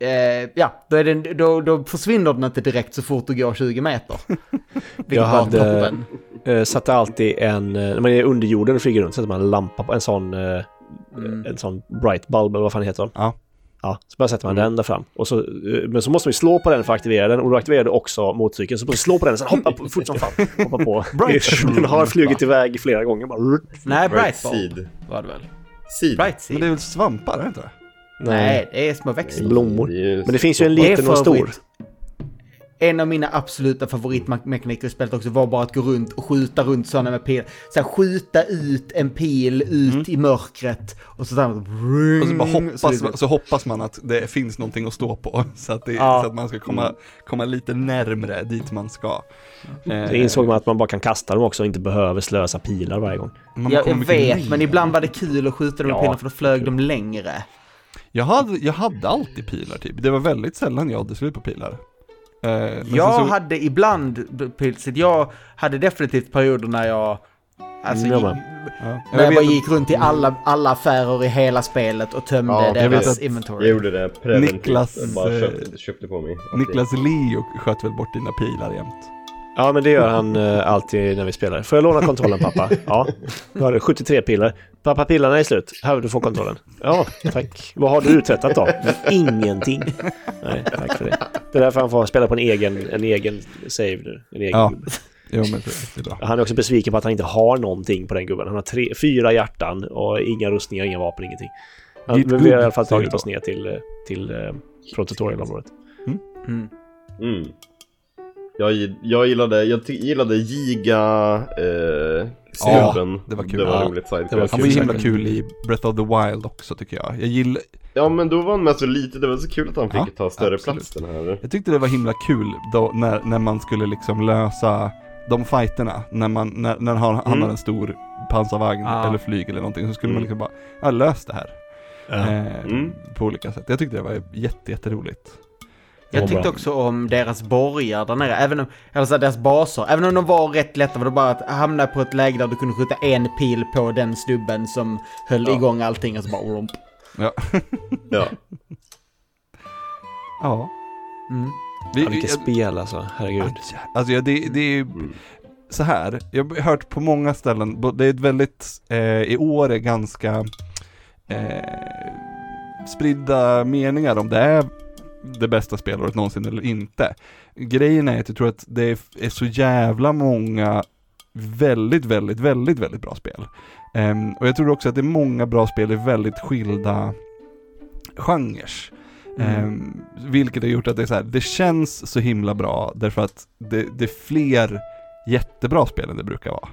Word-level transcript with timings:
Eh, 0.00 0.50
ja, 0.54 0.84
då, 0.90 1.02
den, 1.02 1.24
då, 1.36 1.60
då 1.60 1.84
försvinner 1.84 2.32
den 2.32 2.44
inte 2.44 2.60
direkt 2.60 2.94
så 2.94 3.02
fort 3.02 3.26
du 3.26 3.34
går 3.34 3.54
20 3.54 3.80
meter. 3.80 4.16
Jag 5.06 5.22
hade-. 5.22 5.94
Eh, 6.44 6.64
satte 6.64 6.94
alltid 6.94 7.38
en, 7.38 7.72
när 7.72 8.00
man 8.00 8.12
är 8.12 8.22
under 8.22 8.48
jorden 8.48 8.76
och 8.76 8.82
flyger 8.82 9.02
runt, 9.02 9.14
sätter 9.14 9.28
man 9.28 9.40
en 9.40 9.50
lampa 9.50 9.82
på 9.82 9.94
en 9.94 10.00
sån, 10.00 10.34
eh, 11.16 11.50
en 11.50 11.56
sån 11.58 11.82
bright 12.02 12.28
bulb 12.28 12.54
eller 12.56 12.62
vad 12.62 12.72
fan 12.72 12.82
heter 12.82 13.02
de? 13.02 13.10
Ja. 13.14 13.34
Ja, 13.82 13.98
så 14.08 14.14
bara 14.18 14.28
sätter 14.28 14.46
man 14.46 14.54
den 14.56 14.76
där 14.76 14.82
fram. 14.82 15.04
Och 15.16 15.28
så, 15.28 15.38
eh, 15.38 15.44
men 15.88 16.02
så 16.02 16.10
måste 16.10 16.28
man 16.28 16.30
ju 16.30 16.34
slå 16.34 16.58
på 16.58 16.70
den 16.70 16.84
för 16.84 16.92
att 16.92 16.98
aktivera 17.00 17.28
den 17.28 17.40
och 17.40 17.50
då 17.50 17.56
aktiverar 17.56 17.84
du 17.84 17.90
också 17.90 18.32
motorcykeln. 18.32 18.78
Så 18.78 18.86
måste 18.86 18.94
du 18.94 18.98
slå 18.98 19.18
på 19.18 19.24
den 19.24 19.32
och 19.32 19.38
sen 19.38 19.48
hoppa 19.48 19.72
på, 19.72 19.88
fort 19.88 20.06
som 20.06 20.16
fan. 20.16 20.46
Hoppa 20.70 20.84
på. 20.84 21.04
den 21.74 21.84
har 21.84 22.06
flugit 22.06 22.42
iväg 22.42 22.80
flera 22.80 23.04
gånger 23.04 23.26
bara. 23.26 23.38
Nej, 23.84 24.08
Bright 24.08 24.10
Bright 24.10 24.36
Seed. 24.36 24.88
var 25.10 25.22
det 25.22 25.28
väl? 25.28 25.40
Seed. 26.00 26.16
Bright 26.16 26.34
Men 26.34 26.40
Seed? 26.40 26.60
det 26.60 26.66
är 26.66 26.70
väl 26.70 26.78
svampar, 26.78 27.38
är 27.38 27.42
det 27.42 27.48
inte 27.48 27.60
det? 27.60 27.70
Nej, 28.20 28.68
det 28.72 28.88
är 28.88 28.94
små 28.94 29.12
växter. 29.12 29.44
blommor. 29.44 29.86
Det 29.86 29.94
är 29.94 29.96
ju- 30.10 30.16
Men 30.16 30.32
det 30.32 30.38
finns 30.38 30.60
ju 30.60 30.66
en 30.66 30.74
liten 30.74 30.92
och 30.92 30.98
en 30.98 31.04
för 31.06 31.14
stor. 31.16 31.50
En 32.80 33.00
av 33.00 33.08
mina 33.08 33.28
absoluta 33.32 33.86
favoritmekaniker 33.86 34.86
i 34.86 34.90
spelet 34.90 35.14
också 35.14 35.30
var 35.30 35.46
bara 35.46 35.62
att 35.62 35.74
gå 35.74 35.80
runt 35.80 36.12
och 36.12 36.24
skjuta 36.24 36.62
runt 36.62 36.86
sådana 36.88 37.10
med 37.10 37.24
pil. 37.24 37.42
Så 37.74 37.80
här, 37.80 37.84
skjuta 37.88 38.42
ut 38.44 38.92
en 38.94 39.10
pil 39.10 39.62
ut 39.62 39.94
Mm. 39.94 40.04
i 40.08 40.16
mörkret 40.16 40.96
och 41.02 41.26
så 41.26 41.34
där. 41.34 41.50
Och 41.50 42.28
så, 42.28 42.34
bara 42.34 42.48
hoppas, 42.48 42.98
så 42.98 43.16
så 43.16 43.26
hoppas 43.26 43.66
man 43.66 43.80
att 43.80 43.98
det 44.02 44.30
finns 44.30 44.58
någonting 44.58 44.86
att 44.86 44.92
stå 44.94 45.16
på, 45.16 45.44
så 45.56 45.72
att, 45.72 45.84
det, 45.86 45.92
Ja. 45.92 46.20
så 46.22 46.28
att 46.28 46.34
man 46.34 46.48
ska 46.48 46.58
komma, 46.58 46.92
komma 47.26 47.44
lite 47.44 47.74
närmre 47.74 48.42
dit 48.42 48.72
man 48.72 48.88
ska. 48.90 49.22
Det 49.84 50.16
insåg 50.18 50.46
man 50.46 50.56
att 50.56 50.66
man 50.66 50.76
bara 50.78 50.88
kan 50.88 51.00
kasta 51.00 51.34
dem 51.34 51.42
också 51.44 51.62
och 51.62 51.66
inte 51.66 51.80
behöver 51.80 52.20
slösa 52.20 52.58
pilar 52.58 52.98
varje 52.98 53.18
gång. 53.18 53.30
Man 53.56 53.72
Jag, 53.72 53.88
jag 53.88 53.94
vet, 54.06 54.48
men 54.48 54.62
ibland 54.62 54.92
var 54.92 55.00
det 55.00 55.08
kul 55.08 55.46
att 55.46 55.54
skjuta 55.54 55.76
dem 55.82 55.86
med 55.86 55.96
Ja, 55.96 56.00
pilar 56.02 56.16
för 56.16 56.24
då 56.24 56.30
flög 56.30 56.64
de 56.64 56.78
längre. 56.80 57.32
Jag 58.12 58.24
hade, 58.24 58.58
jag 58.58 58.72
hade 58.72 59.08
alltid 59.08 59.46
pilar 59.46 59.78
typ, 59.78 60.02
det 60.02 60.10
var 60.10 60.18
väldigt 60.20 60.56
sällan 60.56 60.90
jag 60.90 60.98
hade 60.98 61.14
slut 61.14 61.34
på 61.34 61.40
pilar. 61.40 61.76
Eh, 62.42 62.50
men 62.50 62.94
Jag 62.94 63.14
så, 63.14 63.20
hade 63.24 63.64
ibland 63.64 64.24
pilset, 64.58 64.96
jag 64.96 65.30
hade 65.56 65.78
definitivt 65.78 66.32
perioder 66.32 66.68
när 66.68 66.86
jag... 66.88 67.18
Alltså, 67.84 68.06
Mm, 68.06 68.18
gick, 68.18 68.22
med. 68.24 68.42
ja. 68.82 69.16
när 69.16 69.24
jag 69.24 69.34
jag 69.34 69.44
gick 69.44 69.68
runt 69.68 69.90
i 69.90 69.96
alla, 69.96 70.34
alla 70.44 70.70
affärer 70.70 71.24
i 71.24 71.28
hela 71.28 71.62
spelet 71.62 72.14
och 72.14 72.26
tömde 72.26 72.52
Ja, 72.52 72.72
deras 72.72 73.18
inventory. 73.18 73.68
Jag 73.68 73.74
gjorde 73.74 73.90
det 73.90 74.08
preventivt. 74.22 74.52
Niklas, 74.52 74.96
Jag 75.00 75.08
bara 75.08 75.34
eh, 75.34 75.40
köpte, 75.40 75.78
köpte 75.78 76.08
på 76.08 76.20
mig. 76.20 76.36
Niklas 76.56 76.92
Leo 76.92 77.42
sköt 77.58 77.84
väl 77.84 77.92
bort 77.92 78.12
dina 78.14 78.30
pilar 78.32 78.74
jämt. 78.74 79.10
Ja, 79.58 79.72
men 79.72 79.84
det 79.84 79.90
gör 79.90 80.08
han 80.08 80.36
eh, 80.36 80.68
alltid 80.68 81.16
när 81.16 81.24
vi 81.24 81.32
spelar. 81.32 81.62
Får 81.62 81.76
jag 81.76 81.82
låna 81.82 82.06
kontrollen 82.06 82.38
pappa? 82.38 82.70
Ja. 82.86 83.06
Nu 83.52 83.60
har 83.60 83.72
du 83.72 83.80
73 83.80 84.22
pilar. 84.22 84.54
Pappa, 84.82 85.04
pilarna 85.04 85.38
är 85.38 85.42
slut. 85.42 85.72
Här, 85.82 86.00
du 86.00 86.08
får 86.08 86.20
kontrollen. 86.20 86.58
Ja, 86.82 87.06
tack. 87.32 87.72
Vad 87.74 87.90
har 87.90 88.00
du 88.00 88.08
uträttat 88.08 88.54
då? 88.54 88.68
Ingenting. 89.10 89.82
Nej, 90.42 90.64
tack 90.76 90.98
för 90.98 91.04
det. 91.04 91.18
Det 91.52 91.58
är 91.58 91.62
därför 91.62 91.80
han 91.80 91.90
får 91.90 92.06
spela 92.06 92.26
på 92.26 92.34
en 92.34 92.38
egen, 92.38 92.90
en 92.90 93.04
egen 93.04 93.40
save 93.66 93.96
nu. 93.96 94.22
En 94.30 94.42
egen 94.42 94.50
Ja. 94.50 94.72
Jo 95.30 95.42
men 95.50 95.60
det, 95.60 96.00
är 96.00 96.02
bra. 96.02 96.18
Han 96.22 96.38
är 96.38 96.42
också 96.42 96.54
besviken 96.54 96.90
på 96.90 96.96
att 96.96 97.04
han 97.04 97.10
inte 97.10 97.24
har 97.24 97.56
någonting 97.56 98.06
på 98.06 98.14
den 98.14 98.26
gubben. 98.26 98.46
Han 98.46 98.56
har 98.56 98.62
tre, 98.62 98.94
fyra 99.00 99.32
hjärtan 99.32 99.84
och 99.84 100.20
inga 100.20 100.50
rustningar, 100.50 100.84
inga 100.84 100.98
vapen, 100.98 101.24
ingenting. 101.24 101.48
Han, 102.06 102.20
men 102.20 102.44
vi 102.44 102.50
har 102.50 102.60
i 102.60 102.62
alla 102.62 102.72
fall 102.72 102.86
tagit 102.86 103.14
oss 103.14 103.26
ner 103.26 103.38
till, 103.40 103.66
eh, 103.66 103.72
till 104.06 104.30
eh, 104.30 104.52
från 104.94 105.06
tutorialområdet. 105.06 105.66
Mm. 106.06 106.68
Mm. 107.20 107.44
Jag, 108.58 108.94
jag 109.02 109.26
gillade, 109.26 109.64
jag 109.64 109.80
gillade 109.88 110.36
Giga 110.36 111.34
eh, 111.34 112.28
snubben. 112.52 113.20
det 113.26 113.34
var 113.36 113.44
kul. 113.44 113.58
Det 113.58 113.64
var 113.64 113.74
Ja, 113.82 113.88
roligt 113.88 114.08
sidequest. 114.08 114.30
det 114.30 114.36
var 114.40 114.48
Han 114.50 114.60
var 114.60 114.66
ju 114.66 114.72
himla 114.72 114.94
kul 114.94 115.26
i 115.26 115.44
Breath 115.66 115.86
of 115.86 115.96
the 115.96 116.02
Wild 116.02 116.46
också 116.46 116.74
tycker 116.74 116.96
jag. 116.96 117.14
Jag 117.20 117.28
gillar, 117.28 117.62
Ja 117.94 118.08
men 118.08 118.28
då 118.28 118.42
var 118.42 118.50
han 118.50 118.64
med 118.64 118.76
så 118.76 118.86
lite, 118.86 119.18
det 119.18 119.26
var 119.26 119.36
så 119.36 119.48
kul 119.48 119.68
att 119.68 119.76
han 119.76 119.90
fick 119.90 120.00
Ja, 120.00 120.06
ta 120.16 120.30
större 120.30 120.54
absolut. 120.54 120.76
plats 120.78 120.90
den 120.90 121.04
här. 121.04 121.38
jag 121.42 121.50
tyckte 121.50 121.70
det 121.70 121.78
var 121.78 121.88
himla 121.88 122.12
kul 122.26 122.46
då 122.72 122.90
när, 122.94 123.20
när 123.24 123.38
man 123.38 123.60
skulle 123.60 123.86
liksom 123.86 124.26
lösa 124.26 124.90
de 125.30 125.44
fighterna, 125.44 126.02
när 126.12 126.28
man, 126.28 126.48
när, 126.56 126.76
när 126.78 126.94
han, 126.94 127.14
han 127.14 127.26
Mm. 127.26 127.42
har 127.42 127.48
en 127.50 127.56
stor 127.56 127.96
pansarvagn 128.30 128.80
Ja. 128.82 129.08
eller 129.08 129.18
flyg 129.18 129.48
eller 129.48 129.60
någonting, 129.60 129.88
så 129.88 129.94
skulle 129.94 130.12
man 130.12 130.22
Mm. 130.22 130.22
liksom 130.22 130.38
bara, 130.38 130.50
ja 130.82 130.90
lös 130.90 131.24
det 131.24 131.32
här. 131.32 131.50
Eh, 132.08 132.64
Mm. 132.64 132.92
På 133.14 133.24
olika 133.24 133.52
sätt. 133.52 133.64
Jag 133.66 133.78
tyckte 133.78 133.96
det 133.96 134.02
var 134.02 134.22
jätte, 134.32 134.70
jätteroligt. 134.70 135.30
Jag 136.10 136.28
tyckte 136.28 136.48
också 136.48 136.72
om 136.74 137.08
deras 137.08 137.42
borgar 137.42 138.04
där 138.06 138.16
nere, 138.16 138.36
även 138.36 138.60
om, 138.60 138.66
eller 138.92 139.06
så 139.06 139.14
här, 139.14 139.18
deras 139.18 139.36
baser, 139.36 139.86
även 139.88 140.04
om 140.04 140.14
de 140.14 140.24
var 140.26 140.48
rätt 140.48 140.76
lätta 140.76 140.98
var 140.98 141.04
det 141.04 141.10
bara 141.10 141.30
att 141.30 141.50
hamna 141.50 141.86
på 141.86 142.00
ett 142.00 142.14
läge 142.14 142.38
där 142.38 142.46
du 142.46 142.56
kunde 142.56 142.74
skjuta 142.74 142.94
en 143.02 143.28
pil 143.38 143.64
på 143.74 143.92
den 143.92 144.16
snubben 144.16 144.66
som 144.66 144.98
höll 145.28 145.44
Ja. 145.48 145.54
igång 145.54 145.82
allting 145.82 146.18
och 146.18 146.24
så 146.24 146.30
bara 146.30 146.42
romp. 146.42 146.70
Ja. 147.18 147.32
Ja. 148.10 148.26
ja. 150.42 150.68
Mm. 151.30 151.50
Vi, 151.94 152.04
Ja, 152.04 152.10
vilket 152.10 152.30
jag- 152.30 152.40
spel 152.42 152.78
alltså, 152.78 153.06
herregud. 153.16 153.52
Alltså 153.94 154.12
ja, 154.12 154.20
det, 154.20 154.48
det 154.54 154.60
är 154.60 154.80
Mm. 154.80 155.12
så 155.70 155.82
här. 155.82 156.18
jag 156.32 156.44
har 156.54 156.60
hört 156.62 156.88
på 156.88 157.00
många 157.00 157.34
ställen, 157.34 157.80
det 157.96 158.04
är 158.06 158.10
ett 158.10 158.20
väldigt, 158.20 158.66
eh, 158.88 159.22
i 159.22 159.36
år 159.36 159.72
är 159.72 159.76
ganska 159.78 160.44
eh, 161.28 161.64
spridda 162.86 163.64
meningar 163.64 164.18
om 164.18 164.28
det 164.28 164.38
är 164.38 164.64
det 165.40 165.48
bästa 165.48 165.76
spelåret 165.76 166.14
någonsin 166.14 166.46
eller 166.46 166.64
inte. 166.64 167.14
Grejen 167.54 168.08
är 168.08 168.20
att 168.20 168.28
jag 168.28 168.36
tror 168.36 168.48
att 168.48 168.64
det 168.68 168.82
är, 169.20 169.28
så 169.28 169.44
jävla 169.44 170.12
många 170.12 170.82
väldigt, 171.32 172.04
väldigt, 172.04 172.40
väldigt, 172.40 172.78
väldigt 172.78 173.02
bra 173.02 173.14
spel. 173.14 173.46
Ehm, 173.94 174.32
och 174.32 174.48
jag 174.48 174.56
tror 174.56 174.70
också 174.70 174.88
att 174.88 174.94
det 174.94 175.00
är 175.00 175.02
många 175.02 175.46
bra 175.46 175.66
spel 175.66 175.92
i 175.92 175.96
väldigt 175.96 176.38
skilda 176.38 177.14
genrer. 178.16 178.70
Ehm, 179.38 180.00
vilket 180.26 180.62
har 180.62 180.70
gjort 180.70 180.86
att 180.88 180.96
det 180.96 181.02
är 181.02 181.06
så 181.06 181.14
här, 181.14 181.22
det 181.22 181.40
känns 181.40 182.10
så 182.10 182.20
himla 182.20 182.54
bra 182.54 182.92
därför 182.94 183.22
att 183.22 183.48
det, 183.58 183.86
det 183.98 184.04
är 184.04 184.26
fler 184.26 184.80
jättebra 185.28 185.86
spel 185.86 186.10
än 186.10 186.16
det 186.16 186.24
brukar 186.24 186.50
vara. 186.50 186.68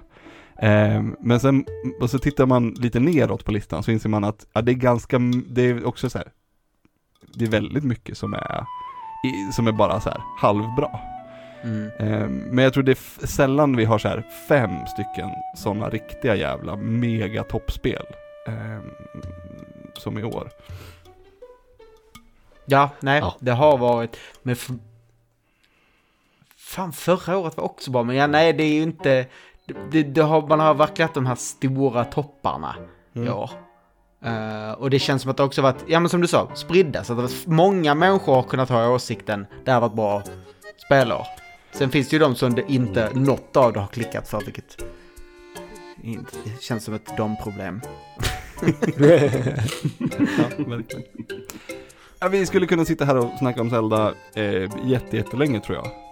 Ehm, 0.59 1.15
men 1.19 1.39
sen, 1.39 1.65
och 2.01 2.09
så 2.09 2.19
tittar 2.19 2.45
man 2.45 2.69
lite 2.69 2.99
neråt 2.99 3.45
på 3.45 3.51
listan 3.51 3.83
så 3.83 3.91
inser 3.91 4.09
man 4.09 4.23
att 4.23 4.47
ja, 4.53 4.61
det 4.61 4.71
är 4.71 4.73
ganska, 4.73 5.19
det 5.49 5.61
är 5.61 5.87
också 5.87 6.09
så 6.09 6.17
här, 6.17 6.27
det 7.35 7.45
är 7.45 7.49
väldigt 7.49 7.83
mycket 7.83 8.17
som 8.17 8.33
är, 8.33 8.65
som 9.53 9.67
är 9.67 9.71
bara 9.71 9.99
så 9.99 10.09
här 10.09 10.21
halvbra. 10.37 10.99
Mm. 11.63 11.91
Ehm, 11.99 12.37
men 12.37 12.63
jag 12.63 12.73
tror 12.73 12.83
det 12.83 12.91
är 12.91 13.27
sällan 13.27 13.75
vi 13.75 13.85
har 13.85 13.97
så 13.99 14.07
här 14.07 14.23
fem 14.47 14.87
stycken 14.87 15.29
sådana 15.55 15.89
riktiga 15.89 16.35
jävla 16.35 16.75
mega 16.75 17.43
toppspel. 17.43 18.05
ehm, 18.47 18.91
som 19.97 20.17
i 20.19 20.23
år. 20.23 20.49
Ja, 22.65 22.89
nej, 22.99 23.19
Ja. 23.19 23.35
det 23.39 23.51
har 23.51 23.77
varit. 23.77 24.17
Men 24.43 24.55
fan, 26.57 26.93
förra 26.93 27.37
året 27.37 27.57
var 27.57 27.63
också 27.63 27.91
bra, 27.91 28.03
men 28.03 28.15
ja, 28.15 28.27
nej, 28.27 28.53
det 28.53 28.63
är 28.63 28.73
ju 28.73 28.81
inte... 28.83 29.25
Det, 29.91 30.03
det, 30.03 30.21
har, 30.21 30.47
man 30.47 30.59
har 30.59 30.73
verkligen 30.73 31.05
haft 31.07 31.15
de 31.15 31.25
här 31.25 31.35
stora 31.35 32.05
topparna 32.05 32.75
Mm. 33.15 33.27
i 33.27 33.31
Uh, 34.25 34.71
och 34.71 34.89
det 34.89 34.99
känns 34.99 35.21
som 35.21 35.31
att 35.31 35.37
det 35.37 35.43
också 35.43 35.61
varit, 35.61 35.83
ja 35.87 35.99
men 35.99 36.09
som 36.09 36.21
du 36.21 36.27
sa, 36.27 36.49
spridda. 36.55 37.03
Så 37.03 37.13
att 37.13 37.29
det 37.29 37.51
många 37.51 37.95
människor 37.95 38.35
har 38.35 38.43
kunnat 38.43 38.69
ha 38.69 38.89
åsikten, 38.89 39.45
det 39.65 39.71
här 39.71 39.79
var 39.79 39.87
ett 39.87 39.95
bra 39.95 40.23
spelår. 40.85 41.27
Sen 41.71 41.89
finns 41.89 42.09
det 42.09 42.15
ju 42.15 42.19
de 42.19 42.35
som 42.35 42.55
det 42.55 42.63
inte, 42.67 43.09
något 43.13 43.57
av 43.57 43.73
det 43.73 43.79
har 43.79 43.87
klickat 43.87 44.27
för, 44.27 44.41
vilket 44.41 44.77
inte, 46.03 46.37
känns 46.59 46.83
som 46.83 46.93
ett 46.93 47.17
dom-problem. 47.17 47.81
Ja, 50.37 50.65
verkligen. 50.65 51.03
Ja, 52.19 52.27
vi 52.27 52.45
skulle 52.45 52.65
kunna 52.65 52.85
sitta 52.85 53.05
här 53.05 53.17
och 53.17 53.29
snacka 53.39 53.61
om 53.61 53.69
Zelda 53.69 54.13
eh, 54.33 54.69
jättelänge 55.11 55.59
tror 55.59 55.77
jag. 55.77 56.04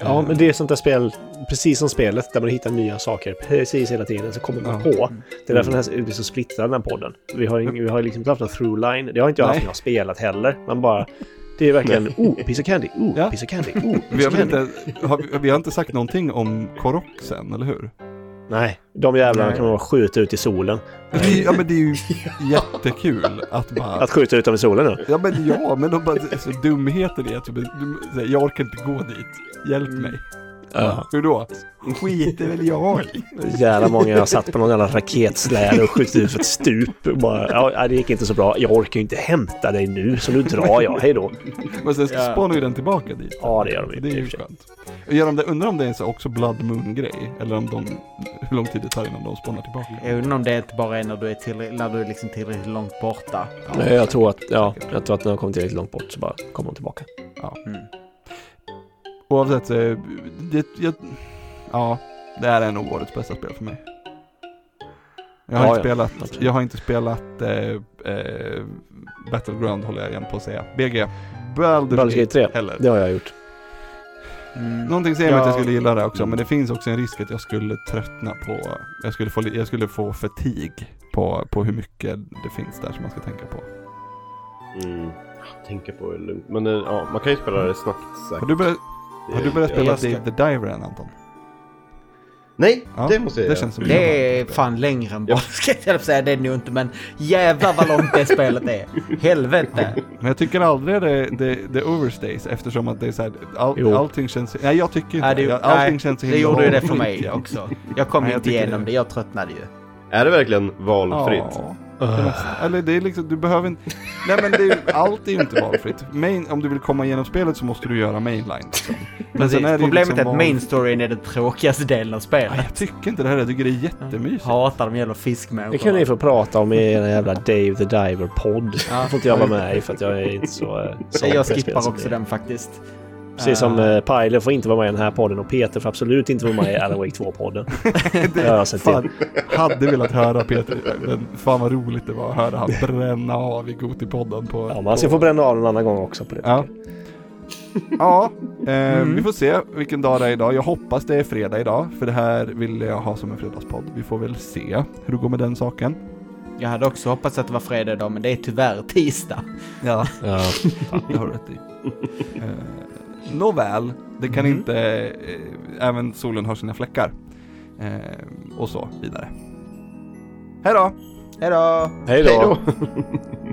Ja, 0.00 0.22
men 0.28 0.36
det 0.36 0.48
är 0.48 0.52
sånt 0.52 0.68
där 0.68 0.76
spel, 0.76 1.12
precis 1.48 1.78
som 1.78 1.88
spelet, 1.88 2.32
där 2.32 2.40
man 2.40 2.50
hittar 2.50 2.70
nya 2.70 2.98
saker 2.98 3.34
precis 3.48 3.90
hela 3.92 4.04
tiden, 4.04 4.32
så 4.32 4.40
kommer 4.40 4.60
man 4.60 4.82
Ja. 4.84 4.92
på. 4.92 5.08
Det 5.46 5.52
är 5.52 5.54
därför 5.56 5.72
den 5.72 5.82
här, 5.84 6.02
blir 6.02 6.14
så 6.14 6.24
splittrad, 6.24 6.70
den 6.70 6.72
här 6.82 6.90
podden. 6.90 7.12
Vi 7.34 7.46
har, 7.46 7.60
ing- 7.60 7.82
vi 7.82 7.88
har 7.88 8.02
liksom 8.02 8.20
inte 8.20 8.30
haft 8.30 8.40
någon 8.40 8.48
through-line. 8.48 9.12
Det 9.12 9.20
har 9.20 9.28
inte 9.28 9.42
jag 9.42 9.46
haft 9.46 9.58
när 9.58 9.64
jag 9.64 9.68
har 9.70 9.74
spelat 9.74 10.18
heller. 10.18 10.56
Man 10.66 10.80
bara... 10.80 11.06
Det 11.58 11.68
är 11.68 11.72
verkligen, 11.72 12.08
oh, 12.16 12.34
piece 12.34 12.62
of 12.62 12.66
candy, 12.66 12.88
oh, 12.96 13.12
Ja. 13.16 13.30
piece 13.30 13.44
of 13.44 13.50
candy, 13.50 13.70
oh, 13.70 13.96
Vi 14.10 14.16
piece 14.16 14.24
har, 14.24 14.28
of 14.28 14.38
väl 14.38 14.50
candy. 14.50 14.70
inte, 14.86 15.06
har, 15.06 15.16
vi- 15.18 15.38
vi 15.38 15.50
har 15.50 15.56
inte 15.56 15.70
sagt 15.70 15.92
någonting 15.92 16.30
om 16.32 16.68
Koroxen, 16.78 17.52
eller 17.54 17.66
hur? 17.66 17.90
Nej, 18.48 18.80
de 18.94 19.16
jävlarna 19.16 19.48
Nej. 19.48 19.56
kan 19.56 19.66
man 19.66 19.76
bara 19.76 19.86
skjuta 19.86 20.20
ut 20.20 20.32
i 20.32 20.36
solen. 20.36 20.78
Det 21.10 21.18
är, 21.18 21.44
ja 21.44 21.52
men 21.52 21.66
det 21.66 21.74
är 21.74 21.78
ju 21.78 21.96
jättekul 22.50 23.42
att 23.50 23.70
bara... 23.70 23.86
Att 23.86 24.10
skjuta 24.10 24.36
ut 24.36 24.44
dem 24.44 24.54
i 24.54 24.58
solen 24.58 24.86
nu. 24.86 25.04
Ja 25.08 25.18
men 25.18 25.46
ja, 25.46 25.76
men 25.76 25.90
de 25.90 26.04
bara, 26.04 26.16
så 26.38 26.50
dumheten 26.50 27.26
i 27.26 27.34
att 27.34 27.46
säger, 27.46 28.28
jag 28.32 28.42
orkar 28.42 28.64
inte 28.64 28.84
gå 28.84 28.98
dit, 28.98 29.70
hjälp 29.70 29.90
mig. 29.90 30.20
Ja. 30.84 31.06
Hur 31.12 31.22
då? 31.22 31.46
Skiter 32.00 32.46
väl 32.46 32.66
jag. 32.66 33.00
Jävla 33.58 33.88
många 33.88 34.08
jag 34.08 34.18
har 34.18 34.26
satt 34.26 34.52
på 34.52 34.58
någon 34.58 34.68
jävla 34.70 34.86
raketsläde 34.86 35.82
och 35.82 35.90
skjutit 35.90 36.16
ut 36.16 36.30
för 36.32 36.40
ett 36.40 36.46
stup. 36.46 37.06
Och 37.06 37.18
Bara, 37.18 37.72
ja, 37.72 37.88
det 37.88 37.94
gick 37.94 38.10
inte 38.10 38.26
så 38.26 38.34
bra. 38.34 38.54
Jag 38.58 38.72
orkar 38.72 39.00
ju 39.00 39.02
inte 39.02 39.16
hämta 39.16 39.72
dig 39.72 39.86
nu, 39.86 40.16
så 40.16 40.32
nu 40.32 40.42
drar 40.42 40.82
jag. 40.82 40.98
Hej 41.00 41.12
då. 41.14 41.30
Men 41.84 41.94
sen 41.94 42.08
Ja. 42.12 42.32
spanar 42.32 42.54
ju 42.54 42.60
den 42.60 42.74
tillbaka 42.74 43.14
dit. 43.14 43.38
Ja, 43.42 43.64
det 43.64 43.70
gör 43.72 43.82
de 43.82 43.94
ju. 43.94 44.00
det 44.00 44.08
är 44.08 44.16
ju 44.20 44.26
skönt. 44.28 44.60
Gör 45.10 45.26
de 45.26 45.36
det, 45.36 45.42
undrar 45.42 45.68
om 45.68 45.76
det 45.78 45.84
är 45.84 45.88
en 45.88 45.94
så 45.94 46.04
också 46.04 46.28
Blood 46.28 46.62
Moon-grej? 46.64 47.32
Eller 47.40 47.56
om 47.56 47.66
de, 47.66 47.86
hur 48.50 48.56
lång 48.56 48.66
tid 48.66 48.82
det 48.82 48.88
tar 48.88 49.06
innan 49.06 49.24
de 49.24 49.36
spånar 49.36 49.62
tillbaka? 49.62 49.88
Jag 50.04 50.18
undrar 50.18 50.36
om 50.36 50.42
det 50.42 50.56
inte 50.56 50.74
bara 50.78 50.98
är 50.98 51.04
när 51.04 51.16
du 51.16 51.30
är, 51.30 51.34
tillräckligt, 51.34 51.78
när 51.78 51.88
du 51.90 52.00
är 52.00 52.08
liksom 52.08 52.28
tillräckligt 52.28 52.66
långt 52.66 52.92
borta. 53.02 53.48
Nej, 53.78 53.94
jag 53.94 54.10
tror 54.10 54.28
att, 54.30 54.38
ja, 54.50 54.74
jag 54.92 55.06
tror 55.06 55.14
att 55.14 55.24
när 55.24 55.32
de 55.32 55.38
kommer 55.38 55.52
tillräckligt 55.52 55.76
långt 55.76 55.90
bort 55.90 56.06
så 56.12 56.20
bara 56.20 56.34
kommer 56.52 56.70
de 56.70 56.74
tillbaka. 56.74 57.04
Mm. 57.66 57.80
Oavsett, 59.28 59.70
eh, 59.70 59.98
det, 60.40 60.66
jag, 60.78 60.94
ja, 61.72 61.98
det 62.40 62.46
här 62.46 62.62
är 62.62 62.72
nog 62.72 62.92
årets 62.92 63.14
bästa 63.14 63.34
spel 63.34 63.52
för 63.56 63.64
mig. 63.64 63.82
Jag 65.46 65.58
har 65.58 65.64
Ja, 65.66 65.70
inte 65.70 65.80
spelat, 65.80 66.12
jag 66.42 66.52
har 66.52 66.62
inte 66.62 66.76
spelat 66.76 67.42
eh, 67.42 67.70
eh, 68.04 68.64
Battleground 69.30 69.84
håller 69.84 70.00
jag 70.02 70.10
igen 70.10 70.24
på 70.30 70.36
att 70.36 70.42
säga. 70.42 70.64
BG. 70.76 71.06
Baldur's 71.56 72.16
Gate 72.18 72.26
3, 72.26 72.48
heller. 72.54 72.76
det 72.78 72.88
har 72.88 72.96
jag 72.96 73.12
gjort. 73.12 73.32
Mm. 74.56 74.84
Någonting 74.86 75.16
säger 75.16 75.30
mig 75.30 75.40
att 75.40 75.46
jag 75.46 75.54
Ja. 75.54 75.58
skulle 75.58 75.72
gilla 75.74 75.94
det 75.94 76.04
också, 76.04 76.26
men 76.26 76.38
det 76.38 76.44
finns 76.44 76.70
också 76.70 76.90
en 76.90 76.96
risk 76.96 77.20
att 77.20 77.30
jag 77.30 77.40
skulle 77.40 77.76
tröttna 77.90 78.30
på, 78.46 78.58
jag 79.02 79.12
skulle 79.12 79.30
få, 79.30 79.42
jag 79.54 79.66
skulle 79.66 79.88
få 79.88 80.12
fatig 80.12 80.72
på, 81.14 81.44
på 81.50 81.64
hur 81.64 81.72
mycket 81.72 82.16
det 82.44 82.50
finns 82.56 82.80
där 82.80 82.92
som 82.92 83.02
man 83.02 83.10
ska 83.10 83.20
tänka 83.20 83.46
på. 83.46 83.62
Mm. 84.84 85.10
Tänka 85.66 85.92
på 85.92 86.12
det 86.12 86.18
lugnt. 86.18 86.44
Men 86.48 86.66
eh, 86.66 86.72
ja, 86.72 87.06
man 87.12 87.20
kan 87.20 87.32
ju 87.32 87.38
spela 87.38 87.62
det 87.62 87.74
snabbt 87.74 87.98
Har 88.30 88.34
säkert. 88.34 88.48
du 88.48 88.56
börjat, 88.56 88.76
Har 89.32 89.42
du 89.42 89.50
börjat 89.50 89.70
Ja, 89.76 89.96
spela 89.96 90.14
Dave 90.16 90.30
the 90.30 90.44
Diver 90.44 90.66
än 90.68 90.82
Anton? 90.82 91.06
Nej, 92.58 92.84
Ja, 92.96 93.06
det 93.10 93.18
måste 93.18 93.40
jag 93.40 93.44
Det 93.44 93.48
göra. 93.48 93.60
känns 93.60 93.74
som 93.74 93.84
Det 93.84 94.40
är 94.40 94.44
fan 94.44 94.80
längre 94.80 95.16
än 95.16 95.26
bara, 95.26 95.36
ska 95.38 95.72
jag 95.84 96.00
säga, 96.00 96.22
det 96.22 96.32
är 96.32 96.36
nog 96.36 96.54
inte, 96.54 96.70
men 96.70 96.90
jävlar 97.16 97.72
vad 97.76 97.88
långt 97.88 98.12
det 98.14 98.26
spelet 98.26 98.62
är. 98.68 98.86
Helvete. 99.20 99.94
Men 100.18 100.26
jag 100.26 100.36
tycker 100.36 100.60
aldrig 100.60 101.00
det, 101.02 101.24
det, 101.30 101.58
det 101.70 101.82
overstays 101.82 102.46
eftersom 102.46 102.88
att 102.88 103.00
det 103.00 103.06
är 103.06 103.12
så 103.12 103.22
här, 103.22 103.32
all, 103.56 103.94
allting 103.94 104.28
känns, 104.28 104.56
nej 104.62 104.76
jag 104.76 104.92
tycker 104.92 105.14
inte 105.18 105.34
Nej, 105.34 105.46
det. 105.46 105.58
Allting 105.58 105.90
nej, 105.90 105.98
känns 106.00 106.20
så 106.20 106.26
det 106.26 106.38
gjorde 106.38 106.64
ju 106.64 106.70
det 106.70 106.80
för 106.80 106.94
mig 106.94 107.30
också. 107.30 107.68
Jag 107.96 108.08
kom 108.08 108.24
Nej, 108.24 108.34
inte 108.34 108.50
igenom 108.50 108.80
det. 108.80 108.86
det, 108.90 108.92
jag 108.92 109.08
tröttnade 109.08 109.52
ju. 109.52 109.58
Är 110.10 110.24
det 110.24 110.30
verkligen 110.30 110.72
valfritt? 110.78 111.42
Ja, 111.54 111.76
det 111.98 112.22
mesta. 112.24 112.48
Eller 112.64 112.82
det 112.82 112.92
är 112.92 113.00
liksom, 113.00 113.28
du 113.28 113.36
behöver 113.36 113.68
inte, 113.68 113.82
nej 114.28 114.38
men 114.42 114.50
det 114.50 114.56
är, 114.56 114.62
ju- 114.64 114.92
allt 114.92 115.28
är 115.28 115.32
ju 115.32 115.40
inte 115.40 115.60
valfritt. 115.60 116.04
Main, 116.12 116.46
om 116.50 116.62
du 116.62 116.68
vill 116.68 116.78
komma 116.78 117.04
igenom 117.06 117.24
spelet 117.24 117.56
så 117.56 117.64
måste 117.64 117.88
du 117.88 117.98
göra 117.98 118.20
mainline 118.20 118.62
liksom. 118.72 118.94
Men 119.32 119.42
Precis. 119.42 119.52
sen 119.58 119.64
är 119.64 119.68
det 119.68 119.76
ju 119.78 119.82
Problemet 119.84 120.08
liksom 120.08 120.18
är 120.18 120.20
att 120.20 120.26
val- 120.26 120.36
main 120.36 120.60
storyn 120.60 121.00
är 121.00 121.08
den 121.08 121.18
tråkigaste 121.18 121.84
delen 121.84 122.14
av 122.14 122.20
spelet. 122.20 122.50
Nej, 122.56 122.60
jag 122.64 122.74
tycker 122.74 123.08
inte 123.10 123.22
det 123.22 123.28
här, 123.28 123.36
jag 123.38 123.46
tycker 123.48 123.64
det 123.64 123.70
är 123.70 123.82
jättemysigt. 123.82 124.44
Hatar 124.44 124.86
de 124.86 124.96
jävla 124.96 125.14
Det 125.70 125.78
kan 125.78 125.94
ni 125.94 126.06
få 126.06 126.16
prata 126.16 126.58
om 126.58 126.72
i 126.72 126.92
er 126.92 127.06
jävla 127.06 127.34
Dave 127.34 127.74
the 127.74 127.84
Diver-podd. 127.84 128.76
Ja. 128.90 129.04
Får 129.08 129.16
inte 129.16 129.28
jag 129.28 129.36
vara 129.36 129.48
med 129.48 129.76
i 129.76 129.80
för 129.80 129.92
att 129.94 130.00
jag 130.00 130.22
är 130.22 130.34
inte 130.34 130.46
så... 130.46 130.64
eh, 130.80 130.90
såld 131.10 131.32
på 131.32 131.36
Jag 131.36 131.36
det 131.36 131.44
spelet 131.44 131.64
skippar 131.64 131.80
som 131.80 131.92
också 131.92 132.06
är. 132.06 132.10
den 132.10 132.26
faktiskt. 132.26 132.70
Precis 133.36 133.58
som 133.58 133.78
Eh, 133.78 133.96
uh, 133.96 134.00
Pajler 134.00 134.40
får 134.40 134.52
inte 134.52 134.68
vara 134.68 134.78
med 134.78 134.88
i 134.88 134.92
den 134.92 135.00
här 135.00 135.10
podden 135.10 135.38
och 135.38 135.48
Peter 135.48 135.80
får 135.80 135.88
absolut 135.88 136.30
inte 136.30 136.44
vara 136.44 136.56
med 136.56 136.72
i 136.72 136.76
Alan 136.76 136.98
Wake 136.98 137.10
2-podden. 137.10 137.66
Det 138.34 138.48
har 138.48 138.56
jag 138.56 138.68
sett 138.68 138.82
till. 138.82 138.92
Fan, 138.92 139.08
hade 139.56 139.86
velat 139.90 140.12
höra 140.12 140.44
Peter, 140.44 140.76
men 141.06 141.26
fan 141.36 141.60
vad 141.60 141.72
roligt 141.72 142.06
det 142.06 142.12
var 142.12 142.30
att 142.30 142.36
höra 142.36 142.56
han 142.58 142.70
bränna 142.82 143.36
av 143.36 143.68
i 143.68 143.72
Gotipodden 143.72 144.46
på... 144.46 144.72
Ja, 144.74 144.80
man 144.80 144.98
ska 144.98 145.08
få 145.08 145.18
bränna 145.18 145.42
av 145.42 145.56
någon 145.56 145.66
annan 145.66 145.84
gång 145.84 145.98
också 145.98 146.24
på 146.24 146.34
det. 146.34 146.40
Ja. 146.44 146.64
Ja, 147.98 148.30
eh, 148.66 148.72
Mm. 148.96 149.14
vi 149.16 149.22
får 149.22 149.32
se 149.32 149.54
vilken 149.76 150.02
dag 150.02 150.20
det 150.20 150.26
är 150.26 150.30
idag. 150.30 150.54
Jag 150.54 150.62
hoppas 150.62 151.04
det 151.04 151.16
är 151.16 151.22
fredag 151.24 151.60
idag, 151.60 151.88
för 151.98 152.06
det 152.06 152.12
här 152.12 152.46
vill 152.46 152.80
jag 152.80 153.00
ha 153.00 153.16
som 153.16 153.30
en 153.32 153.38
fredagspodd. 153.38 153.84
Vi 153.96 154.02
får 154.02 154.18
väl 154.18 154.34
se 154.36 154.76
hur 155.04 155.14
det 155.14 155.20
går 155.22 155.28
med 155.28 155.38
den 155.38 155.56
saken. 155.56 155.94
Jag 156.58 156.68
hade 156.68 156.86
också 156.86 157.08
hoppats 157.10 157.38
att 157.38 157.46
det 157.46 157.52
var 157.52 157.60
fredag 157.60 157.92
idag, 157.92 158.12
men 158.12 158.22
det 158.22 158.32
är 158.32 158.36
tyvärr 158.36 158.82
tisdag. 158.88 159.40
Ja, 159.84 160.06
Ja. 160.24 160.40
det 161.08 161.16
har 161.18 161.26
du 161.26 161.32
rätt 161.32 161.50
i. 161.50 161.58
Eh, 162.36 162.42
Nåväl, 163.34 163.92
det 164.20 164.28
kan 164.28 164.46
Mm. 164.46 164.58
inte, 164.58 165.08
eh, 165.08 165.88
även 165.88 166.14
solen 166.14 166.46
har 166.46 166.54
sina 166.54 166.74
fläckar. 166.74 167.12
Eh, 167.80 168.58
och 168.58 168.68
så 168.68 168.88
vidare. 169.02 169.28
Hej 170.64 170.74
då! 170.74 170.92
Hej 171.40 171.50
Hej 172.06 172.22
då! 172.22 172.56
då! 172.66 172.72